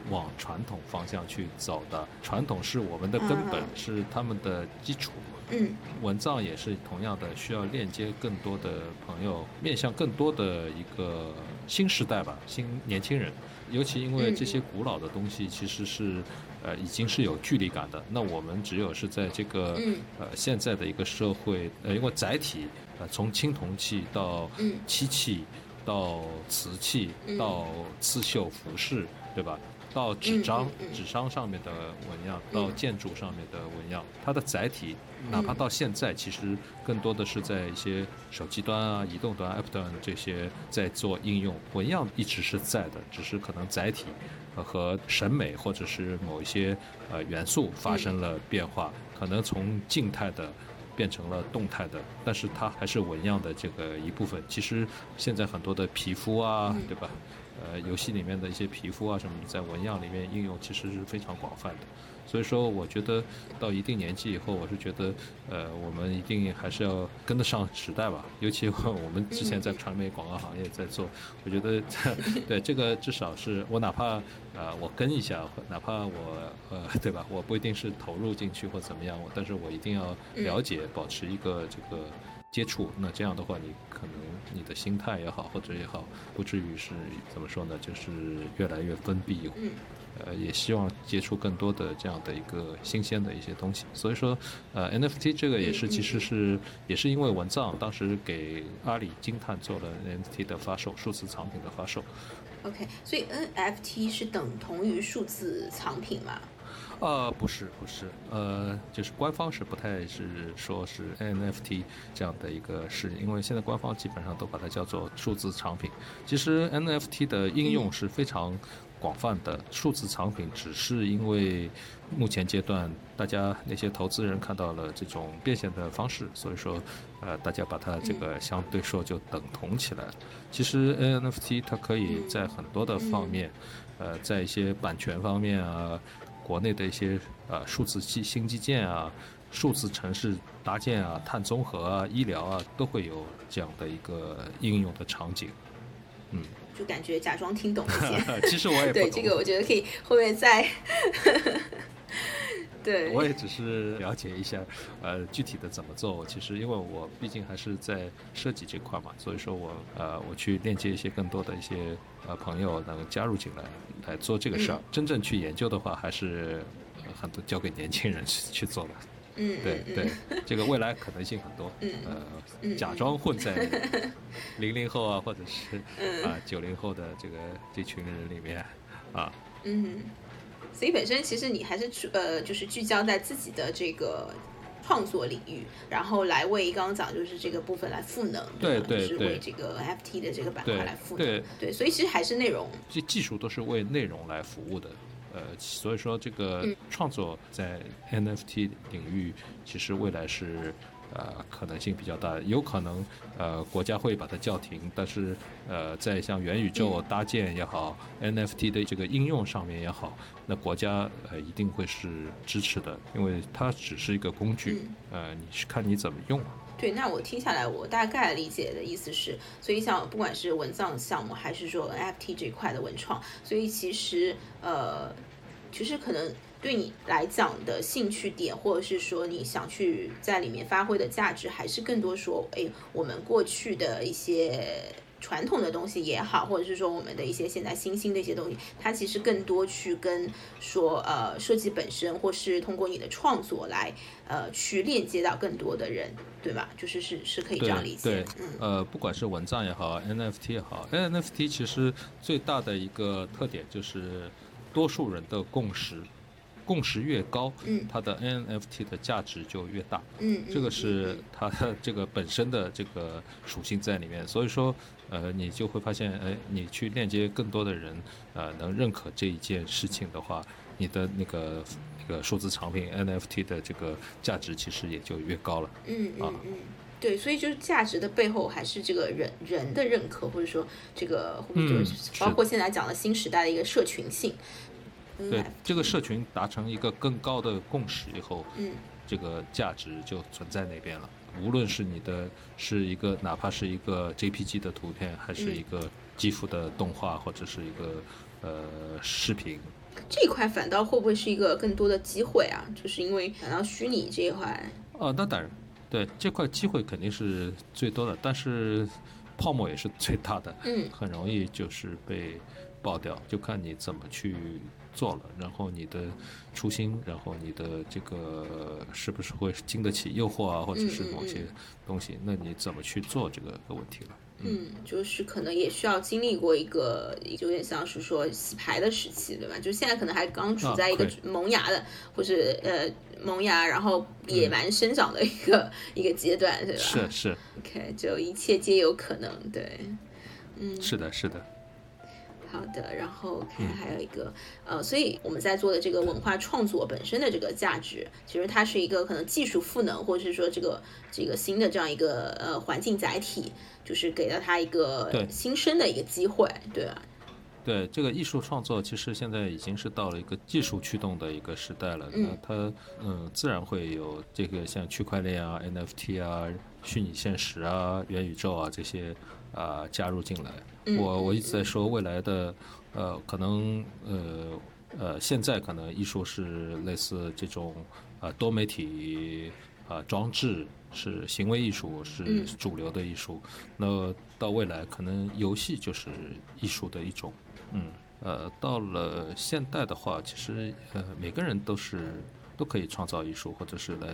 [0.10, 5.12] 往传统方向去走的，传统是我们的根本，是他们的基础。
[5.50, 11.32] 嗯，文藏也是同样的，需要链接更多的朋友，面向更多的一个
[11.68, 13.32] 新时代吧，新年轻人。
[13.70, 16.22] 尤其因为这些古老的东西其实是
[16.64, 19.80] 呃已经是有距离感的，那我们只有是在这个
[20.20, 22.68] 呃现在的一个社会，呃因为载体
[23.00, 24.50] 呃从青铜器到
[24.88, 25.44] 漆器。
[25.86, 27.68] 到瓷器，到
[28.00, 29.60] 刺绣服饰，对吧？
[29.94, 31.74] 到纸张，纸张上面的
[32.10, 34.96] 纹样，到建筑上面的纹样，它的载体，
[35.30, 41.54] 哪怕到现在，其实更多的是在一些手机端啊、移动端、App 端这些在做应用。
[41.74, 44.06] 纹样一直是在的，只是可能载体
[44.56, 46.76] 和审美或者是某一些
[47.12, 50.52] 呃元素发生了变化，可能从静态的
[50.96, 54.44] 变成了动态的，但是它还是纹样的这个一部分。
[54.48, 54.88] 其实
[55.18, 57.10] 现在很多的皮肤啊，对吧？
[57.64, 61.80] 呃，游戏里面的一些皮肤啊什么，在纹样里面应用其实是非常广泛的。
[62.26, 63.24] 所以说，我觉得
[63.60, 65.14] 到一定年纪以后，我是觉得，
[65.50, 68.26] 呃，我们一定还是要跟得上时代吧。
[68.40, 71.08] 尤其我们之前在传媒广告行业在做，
[71.44, 71.82] 我觉得，
[72.48, 74.22] 对这个至少是我哪怕
[74.56, 82.04] 呃我跟一下，哪怕我呃对吧，我不一定是投入进去或怎么样，我但是我一定要了解，保持一个这个
[82.52, 82.92] 接触。
[82.98, 84.14] 那这样的话，你可能
[84.54, 86.92] 你的心态也好，或者也好，不至于是
[87.34, 88.12] 怎么说呢，就是
[88.58, 89.50] 越来越封闭。
[90.24, 94.38] 呃，也希望接触更多的这样的一个新鲜的一些东西，所以说，
[94.72, 102.04] 呃，NFT 这个也是，其实是也是因为文藏当时给阿里金碳做了 NFT 的发售，数字藏品的发售。
[102.64, 106.40] OK，所以 NFT 是等同于数字藏品吗？
[107.00, 115.92] 呃，不是，不是，呃，就是官方是不太是说是 NFT 这样的一个事，因为现在官方基本上都把它叫做数字藏品。
[116.26, 118.58] 其实 NFT 的应用是非常。
[119.04, 121.70] 广泛的数字藏品，只是因为
[122.16, 126.82] 目前阶段大家那些投资人看到了这种变现的方式，所以说，
[127.26, 130.04] 呃，大家把它这个相对说就等同起来。
[130.52, 133.52] 其实 NFT 它可以在很多的方面，
[133.98, 136.00] 呃，在一些版权方面啊，
[136.44, 139.12] 国内的一些呃数字基新基建啊，
[139.52, 145.50] 数字城市搭建啊，碳综合啊，医疗啊，都会有这样的一个应用的场景，
[146.32, 146.44] 嗯。
[146.76, 150.68] 就感觉假装听懂一些， 其实我也 对这个，我觉得可以后面再。
[152.84, 154.60] 对，我也只是了解一下，
[155.02, 156.26] 呃，具体的怎么做。
[156.26, 163.64] 其实因为我毕竟还是在设计这块嘛，所以说我呃，我去链接一些更多的一些呃朋友能加入进来
[164.08, 164.80] 来做这个事儿。
[164.92, 166.64] 真正去研究的话，还是
[167.20, 168.92] 很多交给年轻人去去做吧。
[169.36, 170.12] 嗯，对对，
[170.46, 171.72] 这个未来可能性很多。
[171.80, 171.92] 嗯，
[172.62, 173.68] 呃，假装混在
[174.60, 175.78] 零零后啊，或者是
[176.24, 177.38] 啊九零后的这个
[177.74, 178.64] 这群人里面
[179.12, 179.34] 啊。
[179.64, 180.02] 嗯，
[180.74, 184.34] 所以本身其实你还是呃，就是聚焦在自己的这个
[184.86, 191.26] 创作领域，然后来为刚刚讲就是这个部分来赋能，对对对，为这个 FT 的这个板块来赋能。
[191.26, 194.90] 对对，所以其实还是内容，这技术都是为内容来服务的。
[195.34, 197.82] 呃，所以说这个创作在
[198.12, 199.34] NFT 领域，
[199.66, 200.74] 其实未来是
[201.14, 203.06] 呃可能性比较大，有可能
[203.38, 205.36] 呃国家会把它叫停，但是
[205.68, 216.42] 呃在像元宇宙搭建也好，NFT 的这个应用上面也好，那国家呃一定会是支持的，因为它只是一个工具，呃，你是看你怎么用。
[216.76, 225.14] 对，那我听下来，我大概理解的意思是，所以像不管是文藏项目，还是说 NFT 这一块的文创，所以其实呃，
[225.72, 234.96] 其实可能对你来讲的兴趣点，或者是说你想去在里面发挥的价值，还是更多说，哎，我们过去的一些。
[235.24, 243.94] 传统的东西也好，或者是说我们的一些现在新兴的一些东西，它其实更多去跟说呃设计本身，或是通过你的创作来
[244.28, 246.70] 呃去链接到更多的人，对吧？
[246.78, 248.22] 就是是是可以这样理解。
[248.22, 248.26] 对，
[248.60, 254.30] 呃，不管是文章也好，NFT 也好，NFT 其实最大的一个特点就是
[254.74, 256.04] 多数人的共识。
[256.66, 264.74] 共识越高，嗯，它的 NFT 的价值就越大，嗯，这个是它的这个本身的这个属性在里面，所以说，
[265.10, 267.96] 呃，你就会发现，哎，你去链接更多的人，
[268.34, 270.42] 呃，能认可这一件事情的话，
[270.78, 271.64] 你的那个
[272.08, 276.54] 那个数字藏品 NFT 的这个价值其实也就越高了，嗯嗯嗯，
[277.00, 282.12] 对，所以就是价值的背后还是这个人人的认可，或者说这个，就是。
[282.20, 284.34] 包括现在讲的新时代的一个社群性。
[285.18, 288.72] 对这个社群达成一个更高的共识以后，嗯，
[289.06, 291.10] 这个价值就存在那边了。
[291.42, 298.04] 无论是你的是一个，哪怕是一个 JPG 的图片，还是一个肌肤的动画，或者是一个
[298.42, 298.64] 呃
[299.02, 299.60] 视频，
[300.08, 302.64] 这一块反倒会不会是一个更多的机会啊？
[302.76, 305.50] 就是因为谈到虚拟这一块，哦，那当然，
[305.90, 308.88] 对这块机会肯定是最多的，但是
[309.36, 312.40] 泡沫也是最大的，嗯，很容易就是被
[312.84, 314.36] 爆掉，就看你怎么去。
[314.94, 316.04] 做了，然后你的
[316.54, 321.46] 初心，然后你的这个是不是会经得起诱惑啊，或者是某些
[321.86, 322.18] 东西？
[322.24, 324.18] 那你怎么去做这个个问题了？
[324.46, 329.58] 嗯，就是可能也需要经历过一个，有点像是说洗牌的时期，对吧？
[329.60, 332.92] 就现在可能还刚处在一个萌芽的，或是呃
[333.24, 336.82] 萌芽，然后野蛮生长的一个 一个阶段，对吧？
[336.82, 337.38] 是是。
[337.60, 339.80] OK，就一切皆有可能，对，
[340.58, 341.46] 嗯，是的，是的。
[342.54, 344.32] 好的，然后看还有一个，
[344.64, 350.80] 呃，所以我们在做的这个文化创作本身的这个价值，其实它是一个可能技术赋能，或者是说这个
[351.12, 353.52] 这个新的这样一个呃环境载体，
[353.84, 357.02] 就是给了他一个新生的一个机会，对吧？
[357.66, 366.48] 对，这个艺术创作其实现在已经是到了一个技术驱动的一个时代了，那它嗯自然会有这个像区块链啊、NFT 啊、
[366.84, 369.16] 虚拟现实啊、元宇宙啊这些
[369.54, 370.52] 啊加入进来。
[370.98, 372.54] 我我一直在说未来的
[372.94, 374.60] 呃可能呃
[375.00, 377.76] 呃现在可能艺术是类似这种
[378.20, 379.52] 啊多媒体
[379.88, 383.42] 啊装置是行为艺术是主流的艺术，
[383.78, 386.10] 那到未来可能游戏就是
[386.62, 387.34] 艺术的一种。
[387.72, 387.88] 嗯，
[388.22, 392.22] 呃，到了现代的话，其实呃，每个人都是
[392.56, 394.08] 都可以创造艺术，或者是来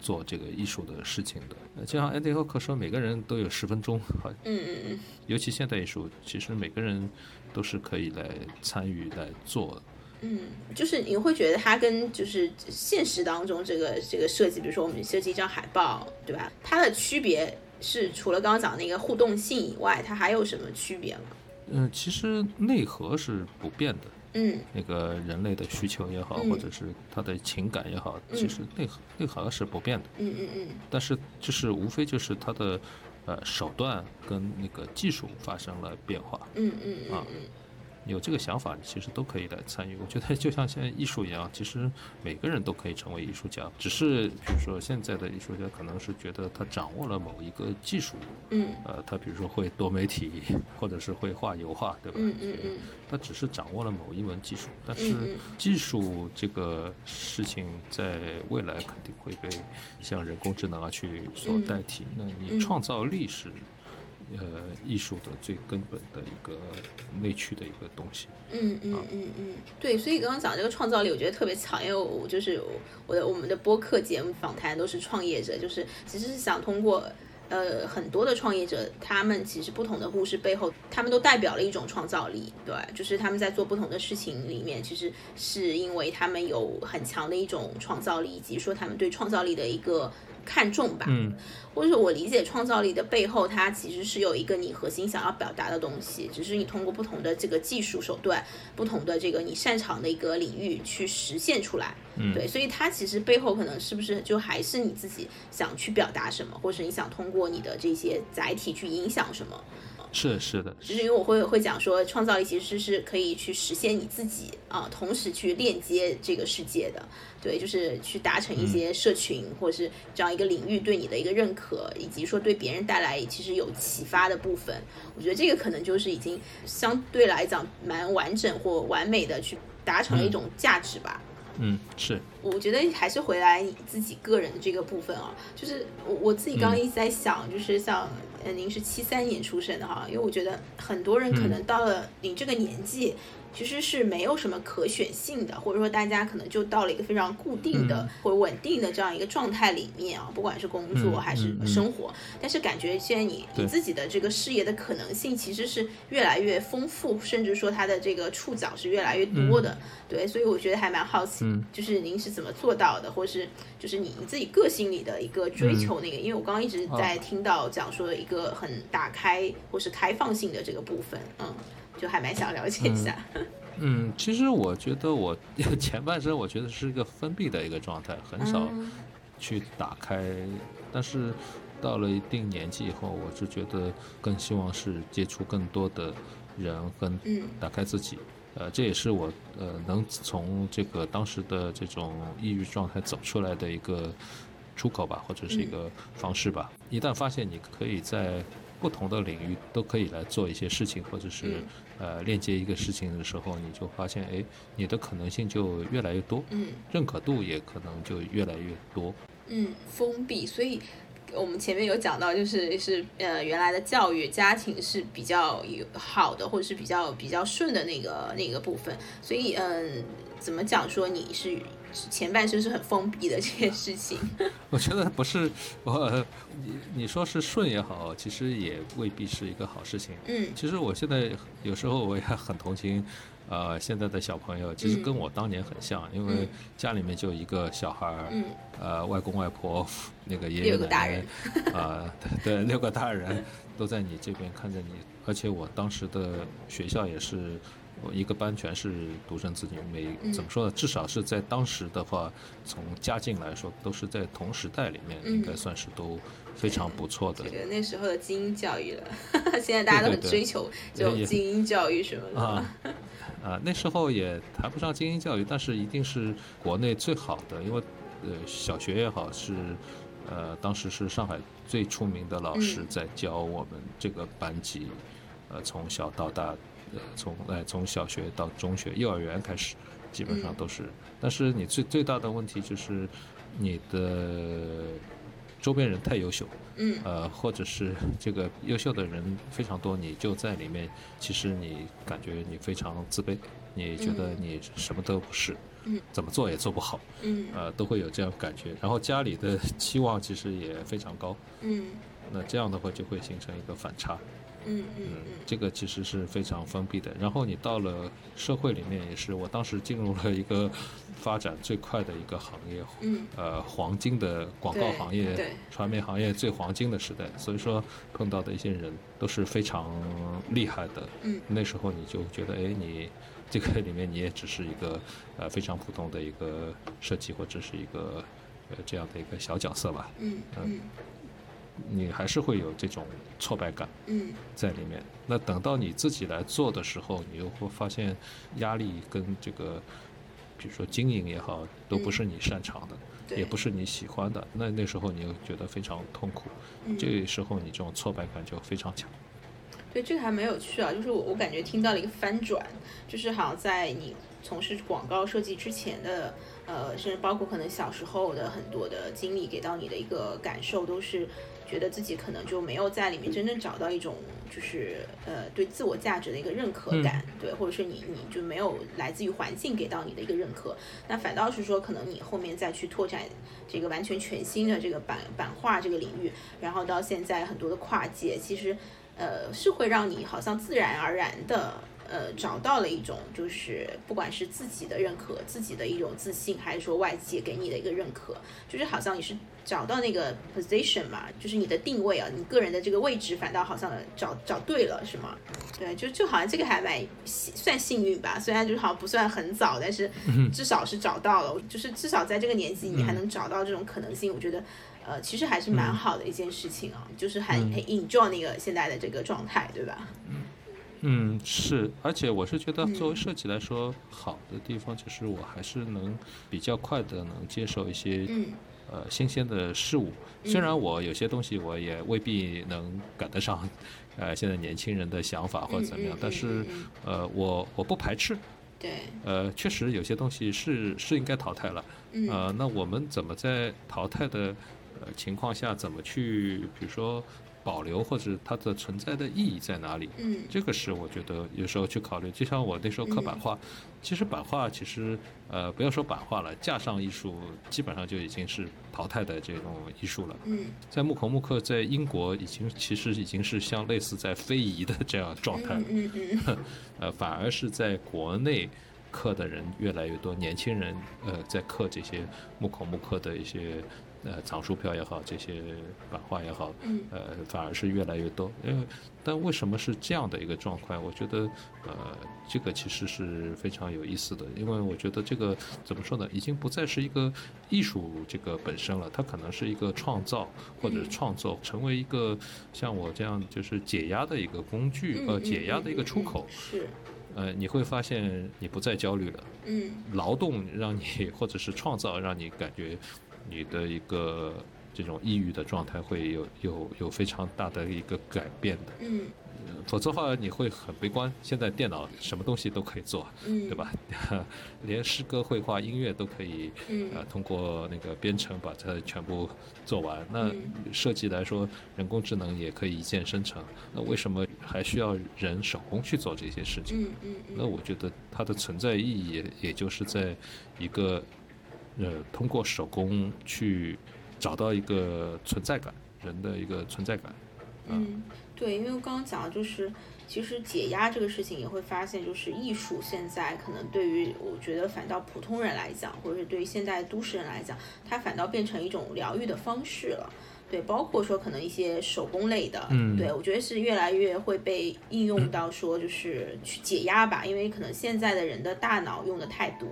[0.00, 1.84] 做这个艺术的事情的。
[1.84, 7.08] 就像安迪霍克说，每个人都有十分钟，好，嗯嗯嗯，尤其现代艺术，其实每个人
[7.52, 8.28] 都是可以来
[8.60, 9.82] 参与来做的。
[10.22, 10.40] 嗯，
[10.74, 16.52] 就是你会觉得它跟就是现实当中这个这个设计，比如说我们设计一张海报，对吧？
[16.62, 21.22] 它的区别是除了刚刚讲那个互动性以外，它还有什么区别吗？
[21.72, 24.06] 嗯，其实内核是不变的。
[24.34, 30.04] 嗯，那个人类的需求也好，或者是他的情感也好，其实内核内核是不变的。
[30.18, 30.68] 嗯嗯嗯。
[30.90, 32.80] 但是就是无非就是他的
[33.26, 36.40] 呃手段跟那个技术发生了变化。
[36.54, 37.14] 嗯嗯嗯。
[37.14, 37.26] 啊。
[38.06, 39.96] 有这个想法，其实都可以来参与。
[39.96, 41.90] 我觉得就像现在艺术一样，其实
[42.22, 43.70] 每个人都可以成为艺术家。
[43.78, 48.16] 只是比如说现在的艺术家可能是觉得他掌握了某一个技术，
[48.50, 50.42] 嗯，呃，他比如说会多媒体，
[50.78, 52.18] 或者是会画油画，对吧？
[52.20, 52.78] 嗯嗯嗯。
[53.08, 59.50] 他只是掌握了某一门技术，但是技术这个事情在未来肯定会被
[60.00, 62.06] 像人工智能啊去所代替。
[62.16, 63.52] 那你创造力是？
[64.38, 64.44] 呃，
[64.86, 66.58] 艺术的最根本的一个
[67.20, 68.28] 内驱的一个东西。
[68.50, 72.62] 嗯嗯嗯嗯，对，所以刚刚讲这个创造力，我觉得特别强，因为我就是
[73.06, 77.04] 我的我们的播客节目访谈都是创业者，就是其实是想通过
[77.48, 90.10] 呃很多的创业者，他们其实不同的故事背后，他们都代表了一种创造力，对，就是他们在做不同的事情里面，其实是因为他们有很强的一种创造力，以及说他们对创造力的一个。
[90.44, 91.32] 看重吧，嗯，
[91.74, 98.44] 或者我理解创造力的背后，它其实是有一个你核心想要表达的东西，只是你通过不同的这个技术手段，
[98.76, 109.62] 不同的这个你擅长的一个领域去实现出来，嗯，对，所以它其实背后可能是不是就还是你自己想去表达什么，或者你想通过你的这些载体去影响什么。
[110.14, 117.02] 是是的，就是因为我会会讲说，创造力其实是可以去实现你自己啊，同时去链接这个世界的，
[117.42, 124.74] 对，就是去达成一些社群或者是这样一个领域对你的一个认可，以及说对别人带来其实有启发的部分。
[125.16, 131.20] 我觉得这个可能就是已经相对来讲蛮完整或完美的去达成了一种价值吧。
[131.58, 132.18] 嗯，是。
[132.40, 138.08] 我觉得还是回来你自己个人的这个部分啊，就是我我自己刚刚一直在想，就是像。
[138.44, 143.14] 呃，您是七三年出生的哈，因为我觉得很多人可能到了您这个年纪。
[143.54, 159.76] 其实是没有什么可选性的，或者说大家可能就到了一个非常固定的或者稳定的这样一个状态里面啊，不管是工作还是生活，但是感觉现在你你自己的这个事业的可能性其实是越来越丰富，甚至说它的这个触角是越来越多的，
[160.08, 163.48] 对，所以我觉得还蛮好奇，就是您是怎么做到的，或是
[163.78, 171.54] 就是你你自己个性里的一个追求那个，因为我刚刚一直在听到讲说一个很打开或是开放性的这个部分，嗯。
[172.02, 173.16] 就还蛮想了解一下。
[173.78, 175.36] 嗯，其实我觉得我
[175.78, 178.68] 前半生我觉得是一个封闭的一个状态，很少
[179.38, 180.20] 去打开。
[180.92, 181.32] 但是
[181.80, 186.12] 到了一定年纪以后，我就觉得更希望是接触更多的
[186.58, 187.16] 人，跟
[187.60, 188.18] 打开自己。
[188.56, 194.12] 呃，这也是我呃能从这个当时的这种抑郁状态走出来的一个
[194.76, 196.70] 出口吧，或者是一个方式吧。
[196.90, 198.44] 一旦发现你可以在
[198.82, 201.62] 不同的领域都可以来做一些事情，或者是
[202.00, 209.14] 呃链接一个事情的时候，你就发现，哎，你的可能性就越来越多，嗯，认可度也可能就越来越多。
[209.46, 210.80] 嗯，封闭，所以
[211.32, 220.04] 我们前面有讲到，就是是呃原来的教育家庭是比较有好的，或者是比较比较顺的那个那个部分，所以嗯，
[220.40, 221.56] 怎么讲说你是
[222.10, 224.18] 前半生是很封闭的这件事情。
[224.70, 225.50] 我觉得不是，
[225.84, 226.24] 我
[226.64, 230.14] 你你说是顺也好，其实也未必是一个好事情。
[230.26, 231.30] 嗯，其实我现在
[231.62, 233.04] 有时候我也很同情，
[233.48, 238.44] 呃，现在的小朋友，其实跟我当年很像，因为家里面就一个小孩儿，嗯，
[238.80, 239.86] 呃，外公外婆，
[240.24, 241.24] 那个爷爷奶奶，
[241.78, 242.12] 啊，
[242.44, 243.44] 对对，六个大人
[243.76, 244.94] 都在你这边看着你，
[245.26, 247.58] 而且我当时的学校也是。
[248.02, 250.72] 我一个班全是独生子女，每嗯怎么说呢？
[250.74, 252.32] 至少是在当时的话，
[252.64, 256.18] 从家境来说，都是在同时代里面，嗯应该算是都
[256.54, 259.04] 非常不错的这个那时候的精英教育了，
[259.62, 262.40] 现在大家都很追求这种精英教育什么的。
[262.40, 262.74] 啊。
[263.42, 266.32] 啊，那时候也谈不上精英教育，但是一定是
[266.62, 267.82] 国内最好的，因为
[268.22, 269.52] 呃，小学也好是，
[270.30, 271.36] 呃，当时是上海
[271.66, 274.86] 最出名的老师嗯在教我们这个班级，
[275.48, 276.56] 呃，从小到大，呃，
[277.16, 279.76] 从呃从小学到中学、幼儿园开始，
[280.10, 280.54] 基本上嗯。
[280.56, 280.84] 都是。
[281.20, 283.08] 但是你最最大的问题就是
[283.58, 284.84] 你的
[285.60, 286.98] 周边人太优秀，嗯。
[287.04, 290.88] 呃，或者是这个优秀的人非常多，你就在里面，
[291.18, 293.36] 其实你感觉你非常自卑，
[293.74, 294.36] 你觉得嗯。
[294.40, 297.46] 你什么都不是，嗯，怎么做也做不好，嗯。
[297.54, 298.74] 呃，都会有这样感觉。
[298.80, 301.86] 然后家里的期望其实也非常高，嗯。
[302.32, 304.18] 那这样的话就会形成一个反差，
[304.66, 307.14] 嗯嗯嗯，这个其实是非常封闭的。
[307.18, 310.70] 然后你到了社会里面也是，我当时进入了一个
[311.16, 313.26] 发展最快的一个行业，嗯。
[313.36, 317.82] 呃，黄金的广告行业对、传媒行业最黄金的时代，所以说
[318.12, 319.90] 碰到的一些人都是非常
[320.50, 321.08] 厉害的。
[321.22, 321.40] 嗯。
[321.48, 323.08] 那时候你就觉得，哎，你
[323.50, 325.00] 这个里面你也只是一个
[325.36, 328.24] 呃非常普通的一个设计或者是一个
[328.70, 330.38] 呃这样的一个小角色吧，嗯。
[330.62, 330.80] 嗯。
[331.88, 333.02] 你还是会有这种
[333.42, 333.88] 挫败感。
[334.06, 335.02] 嗯在里面。
[335.26, 338.16] 那等到你自己来做的时候，你又会发现
[338.56, 339.82] 压力跟这个，
[340.56, 344.46] 比如说经营也好，都不是你擅长的，对，也不是你喜欢的。
[344.52, 346.48] 那那时候你又觉得非常痛苦，
[346.86, 349.08] 嗯这时候你这种挫败感就非常强。
[349.92, 352.64] 对，这个还蛮有趣啊，就是我我感觉听到了一个翻转，
[353.08, 356.34] 就是好像在你从事广告设计之前的，
[356.66, 361.28] 呃，甚至包括可能小时候的很多的经历给到你的一个感受，都是
[361.72, 364.14] 觉得自己可能就没有在里面真正找到一种
[364.54, 370.76] 就是呃对自我价值的一个认可感，对，或者是你你就没有来自于环境给到你的一个认可，
[371.08, 373.22] 那反倒是说可能你后面再去拓展
[373.66, 378.76] 这个完全全新的这个版版画这个领域，然后到现在很多的跨界，其实。
[379.14, 381.74] 呃，是会让你好像自然而然的，
[382.12, 388.36] 呃，找到了一种就是不管是自己的认可、自己的一种自信，还是说外界给你的一个认可，
[388.68, 389.34] 就是好像你是
[389.64, 395.38] 找到那个 position 嘛，就是你的定位啊，你个人的这个位置，反倒好像找找对了，是吗？
[395.78, 400.10] 对，就就好像这个还蛮幸算幸运吧，虽然就是好像不算很早，但是
[400.52, 404.62] 至少是找到了，就是至少在这个年纪你还能找到这种可能性，我觉得。
[405.04, 410.08] 呃，其实还是蛮好的一件事情啊，就是很很 enjoy 那个现在的这个状态，对吧？
[410.28, 410.42] 嗯，
[411.44, 416.16] 是，而且我是觉得作为设计来说，好的地方就是我还是能
[416.48, 418.46] 比较快的能接受一些嗯
[418.90, 420.12] 呃新鲜的事物。
[420.44, 423.68] 虽然我有些东西我也未必能赶得上，
[424.16, 428.36] 呃，现在年轻人的想法或者怎么样嗯嗯，但是嗯嗯呃，我我不排斥。
[428.78, 428.90] 对，
[429.24, 431.84] 呃，确实有些东西是是应该淘汰了。
[432.12, 434.54] 嗯呃，那我们怎么在淘汰的
[435.00, 437.22] 呃情况下，怎么去比如说
[437.64, 440.08] 保留或者它的存在的意义在哪里？
[440.18, 443.58] 嗯这个是我觉得有时候去考虑，就像我那时候刻版画，
[444.02, 447.36] 其实版画其实呃不要说版画了，架上艺术
[447.70, 450.36] 基本上就已经是淘汰的这种艺术了。
[450.44, 456.56] 嗯在木口木刻在英国已经其实已经是像类似在非遗的这样状态了，嗯嗯嗯
[457.00, 458.68] 呃反而是在国内
[459.10, 462.26] 刻的人越来越多，年轻人呃在刻这些
[462.58, 463.82] 木口木刻的一些。
[464.24, 465.62] 呃，藏书票也好，这些
[466.10, 468.50] 版画也好，嗯呃，反而是越来越多。
[468.64, 468.86] 因为，
[469.24, 471.02] 但为什么是这样的一个状况？
[471.02, 471.38] 我觉得，
[471.86, 472.16] 呃，
[472.48, 474.46] 这个其实是非常有意思的。
[474.54, 477.32] 因为我觉得这个怎么说呢，已经不再是一个
[477.68, 480.48] 艺术这个本身了，它可能是一个创造
[480.80, 482.38] 或者创作，成为一个
[482.72, 486.46] 像我这样就是解压的一个工具，嗯，呃，解压的一个出口。
[486.48, 486.88] 是，
[487.34, 492.96] 呃，你会发现你不再焦虑了，嗯劳动让你或者是创造让你感觉
[493.48, 494.54] 你的一个
[494.94, 499.22] 这种抑郁的状态会有有有非常大的一个改变的，嗯
[499.86, 501.32] 否则的话你会很悲观。
[501.40, 503.74] 现在电脑什么东西都可以做，嗯，对？
[503.76, 503.92] 吧？
[504.84, 509.48] 连诗歌、绘画、音乐都可以嗯呃通过那个编程把它全部
[509.86, 510.26] 做完。
[510.32, 510.62] 那嗯
[510.92, 513.62] 设计来说，人工智能也可以一键生成，
[513.94, 517.02] 那为什么还需要人手工去做这些事情？
[517.02, 520.36] 嗯嗯嗯，那我觉得它的存在意义也也就是在
[520.78, 521.22] 一个
[521.98, 523.98] 呃，通过手工去
[524.38, 527.34] 找到一个存在感，人的一个存在感。
[527.88, 528.22] 嗯，
[528.54, 529.92] 对，因为我刚刚讲的就是，
[530.28, 537.76] 其实解压这个事情也会发现，就是艺术现在可能对于我觉得反倒普通人来讲，或者是对于现代都市人来讲，
[538.08, 540.32] 它反倒变成一种疗愈的方式了。
[540.72, 549.86] 对，包括说可能一些手工类的，嗯，对我觉得是越来越会被应用到说就是去解压吧，因为可能现在的人的大脑用的太多，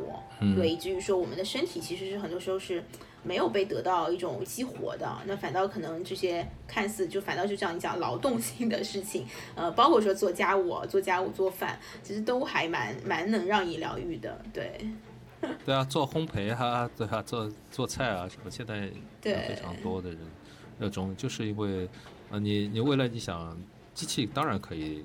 [0.57, 2.83] 对，以至于说我们的身体其实是很多时候是
[3.23, 14.73] 没有被得到一种激活的，那反倒可能这些看似就反倒就像你讲劳动性的事情，呃，包括说做家务、做家务、做饭，其实都还蛮蛮能让你疗愈的，对。
[15.65, 18.91] 对啊，做烘焙啊，对啊，做做菜啊什么，现在
[19.23, 20.19] 非常多的人。
[20.81, 21.87] 那种就是因为，
[22.31, 23.57] 呃，你你未来你想，
[23.93, 25.05] 机器当然可以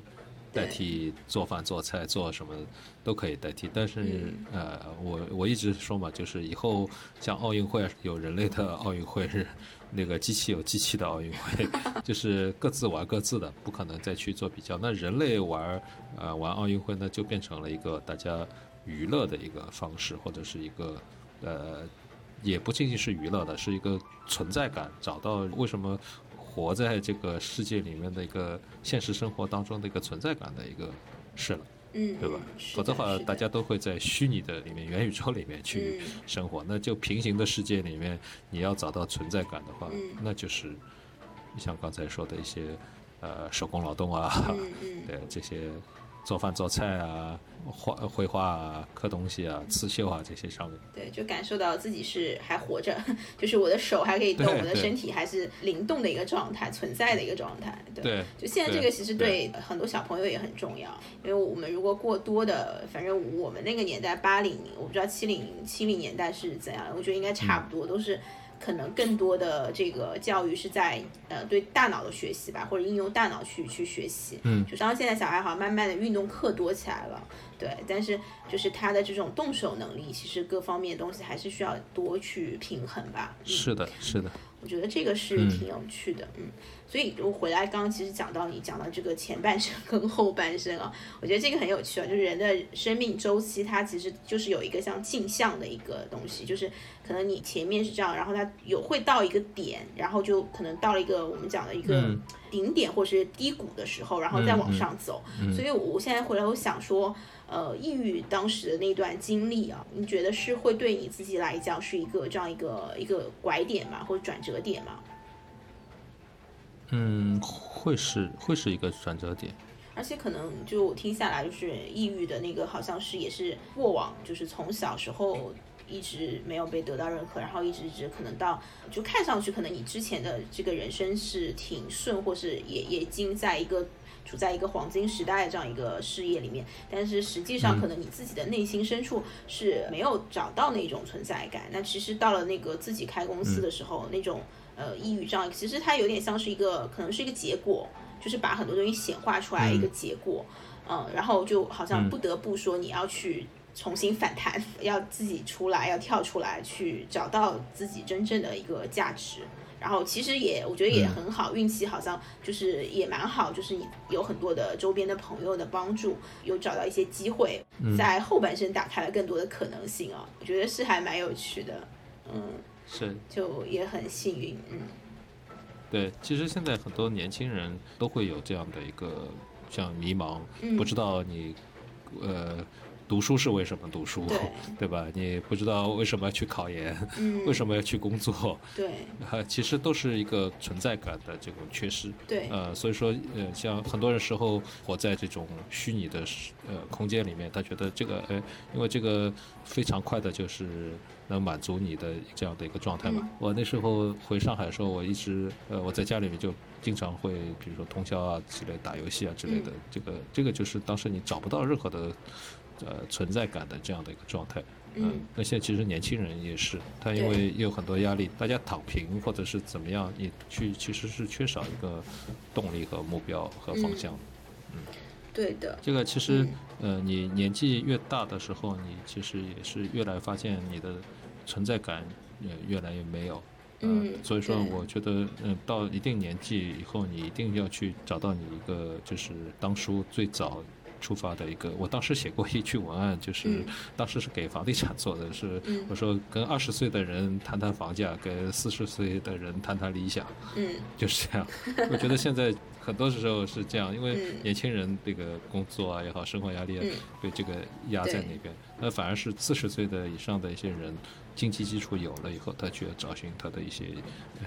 [0.53, 2.55] 代替做饭、做菜、做什么
[3.03, 9.45] 都可以代替，但是呃，我我一直说嘛，就是以后像奥运会有人类的奥运会，是
[9.91, 11.67] 那个机器有机器的奥运会，
[12.05, 14.77] 就是各自玩各自的，不可能再去做比较。
[14.77, 15.81] 那人类玩
[16.15, 18.47] 呃玩奥运会呢，就变成了一个大家
[18.85, 20.95] 娱乐的一个方式，或者是一个
[21.41, 21.81] 呃。
[22.45, 25.99] 也不仅仅是娱乐的，是一个存在感，找到为什么
[26.37, 30.89] 活在这个世界里面的一个现实生活当中的一个存在感的一个
[31.35, 32.39] 事了，嗯，对吧？
[32.75, 38.17] 否则的话，大家都会在虚拟的里面、元宇宙里面去生活，那就平行的世界里面，
[38.51, 39.89] 你要找到存在感的话，
[40.21, 40.73] 那就是
[41.57, 42.77] 像刚才说的一些
[43.21, 44.31] 呃手工劳动啊，
[45.07, 45.71] 对这些。
[46.25, 52.97] 做饭做菜啊，画绘画啊，刻东西啊，刺绣啊，这些上面，对，就感受到自己是还活着，
[53.37, 57.77] 就是我的手还可以动，我的身体还是灵动的一个状态，存在的一个状态。
[57.93, 60.89] 对，就现在这个其实对很多小朋友也很重要，
[61.23, 68.19] 因为我们如果过多的，反正我们那个年代八零，我不知道七零七零年代是怎样，我觉得应该差不多都是。
[68.59, 74.39] 可能更多的这个教育是在呃对大脑的学习吧，或者应用大脑去去学习。
[74.43, 77.21] 嗯，就像现在小孩好像慢慢的运动课多起来了，
[77.59, 83.35] 对，但是就是他的这种动手能力，其实各方面东西还是需要多去平衡吧。
[83.43, 84.31] 是的，是的。
[84.61, 86.49] 我觉得这个是挺有趣的，嗯。
[86.87, 96.71] 所以我回来刚刚其实讲到你讲到这个前半生跟后半生啊， 我觉得这个很有趣啊，就是人的生命周期它其实就是有一个像镜像的一个东西，就是
[97.05, 102.15] 可能你前面是这样，然后它有会到一个点，然后就可能到了一个我们讲的一个
[102.51, 105.23] 顶点或是低谷的时候，然后再往上走。
[105.55, 107.13] 所以我现在回来我想说，
[107.47, 114.99] 呃，抑郁当时的那段经历啊，你觉得是会对你自己来讲是一个这样一个一个拐点嘛，或者转折点嘛？
[116.91, 119.51] 嗯，会是会是一个转折点，
[119.95, 125.51] 而且可能就我听下来，就是抑郁的那个好像是也是过往，就是从小时候
[125.87, 128.61] 一直没有被得到认可，然后一直一直可能到
[128.91, 133.87] 就看上去可能你之前的这个人生是挺顺，或是也也已经在一个
[134.23, 141.63] 处在一个黄金时代这样一个事业里面，但是实际上可能你自己的内心深处是没有找到那种存在感。
[141.71, 144.39] 那其实到了那个自己开公司的时候，那种。
[144.75, 147.87] 呃，抑郁症其实它有点像是一个，可能是一个结果，
[148.19, 150.45] 就是把很多东西显化出来一个结果，
[150.89, 159.41] 嗯，然后就好像不得不说你要去重新反弹，要自己出来，要跳出来去找到自己真正的一个价值。
[159.79, 167.63] 然后其实也我觉得也很好，运气好像就是也蛮好，就是你有很多的周边的朋友的帮助，有找到一些机会，
[167.97, 171.87] 在后半生打开了更多的可能性啊，我觉得是还蛮有趣的，
[172.33, 172.41] 嗯。
[172.87, 174.79] 是，就也很幸运，嗯，
[175.89, 179.27] 对，其实现在很多年轻人都会有这样的一个
[179.69, 180.39] 像迷茫，
[180.77, 181.55] 不知道你，
[182.21, 182.65] 呃。
[183.07, 184.25] 读书是为什么读书，
[184.79, 185.05] 对吧？
[185.13, 186.95] 你不知道为什么要去考研，
[187.45, 188.59] 为什么要去工作？
[188.75, 189.05] 对，
[189.47, 192.11] 其实都是一个存在感的这种缺失。
[192.27, 196.23] 对，呃，所以说，呃，像很多人时候活在这种虚拟的
[196.67, 198.41] 呃空间里面，他觉得这个，哎，
[198.73, 199.31] 因为这个
[199.63, 200.93] 非常快的，就是
[201.27, 203.29] 能满足你的这样的一个状态嘛。
[203.39, 206.51] 我那时候回上海的时候，我一直，呃，我在家里面就
[206.81, 209.71] 经常会，比如说通宵啊之类打游戏啊之类的。
[209.91, 212.11] 这个，这个就是当时你找不到任何的。
[212.85, 214.61] 呃，存在感的这样的一个状态，
[214.95, 222.03] 嗯，那现在其实年轻人也是，他因为有很多压力，大家躺平或者是怎么样，你去其实是缺少一个
[222.53, 224.13] 动力和目标和方向，
[224.73, 224.79] 嗯，
[225.33, 226.45] 对的，这个其实，
[226.81, 230.95] 呃，你年纪越大的时候，你其实也是越来发现你的
[231.45, 232.03] 存在感
[232.41, 233.41] 也越来越没有，
[233.79, 240.61] 嗯，所以说我觉得，嗯，到一定年纪以后，你一定要去找到你一个就是当初最早。
[241.05, 241.69] 出发的一个。
[241.77, 243.63] 我当时写过一句文案，就是
[243.95, 250.25] 当时是给房地产做的，是我说跟二十岁的人谈谈房价，跟四十岁的人谈谈理想，
[250.55, 251.47] 嗯，就是这样。
[251.91, 252.51] 我觉得现在
[252.81, 256.83] 很多时候是这样，因为年轻人这个工作啊也好，生活压力啊
[257.21, 257.53] 被这个
[257.89, 260.91] 压在那边，那反而是四十岁的以上的一些人。
[261.35, 263.85] 经济基础有了以后，他去找寻他的一些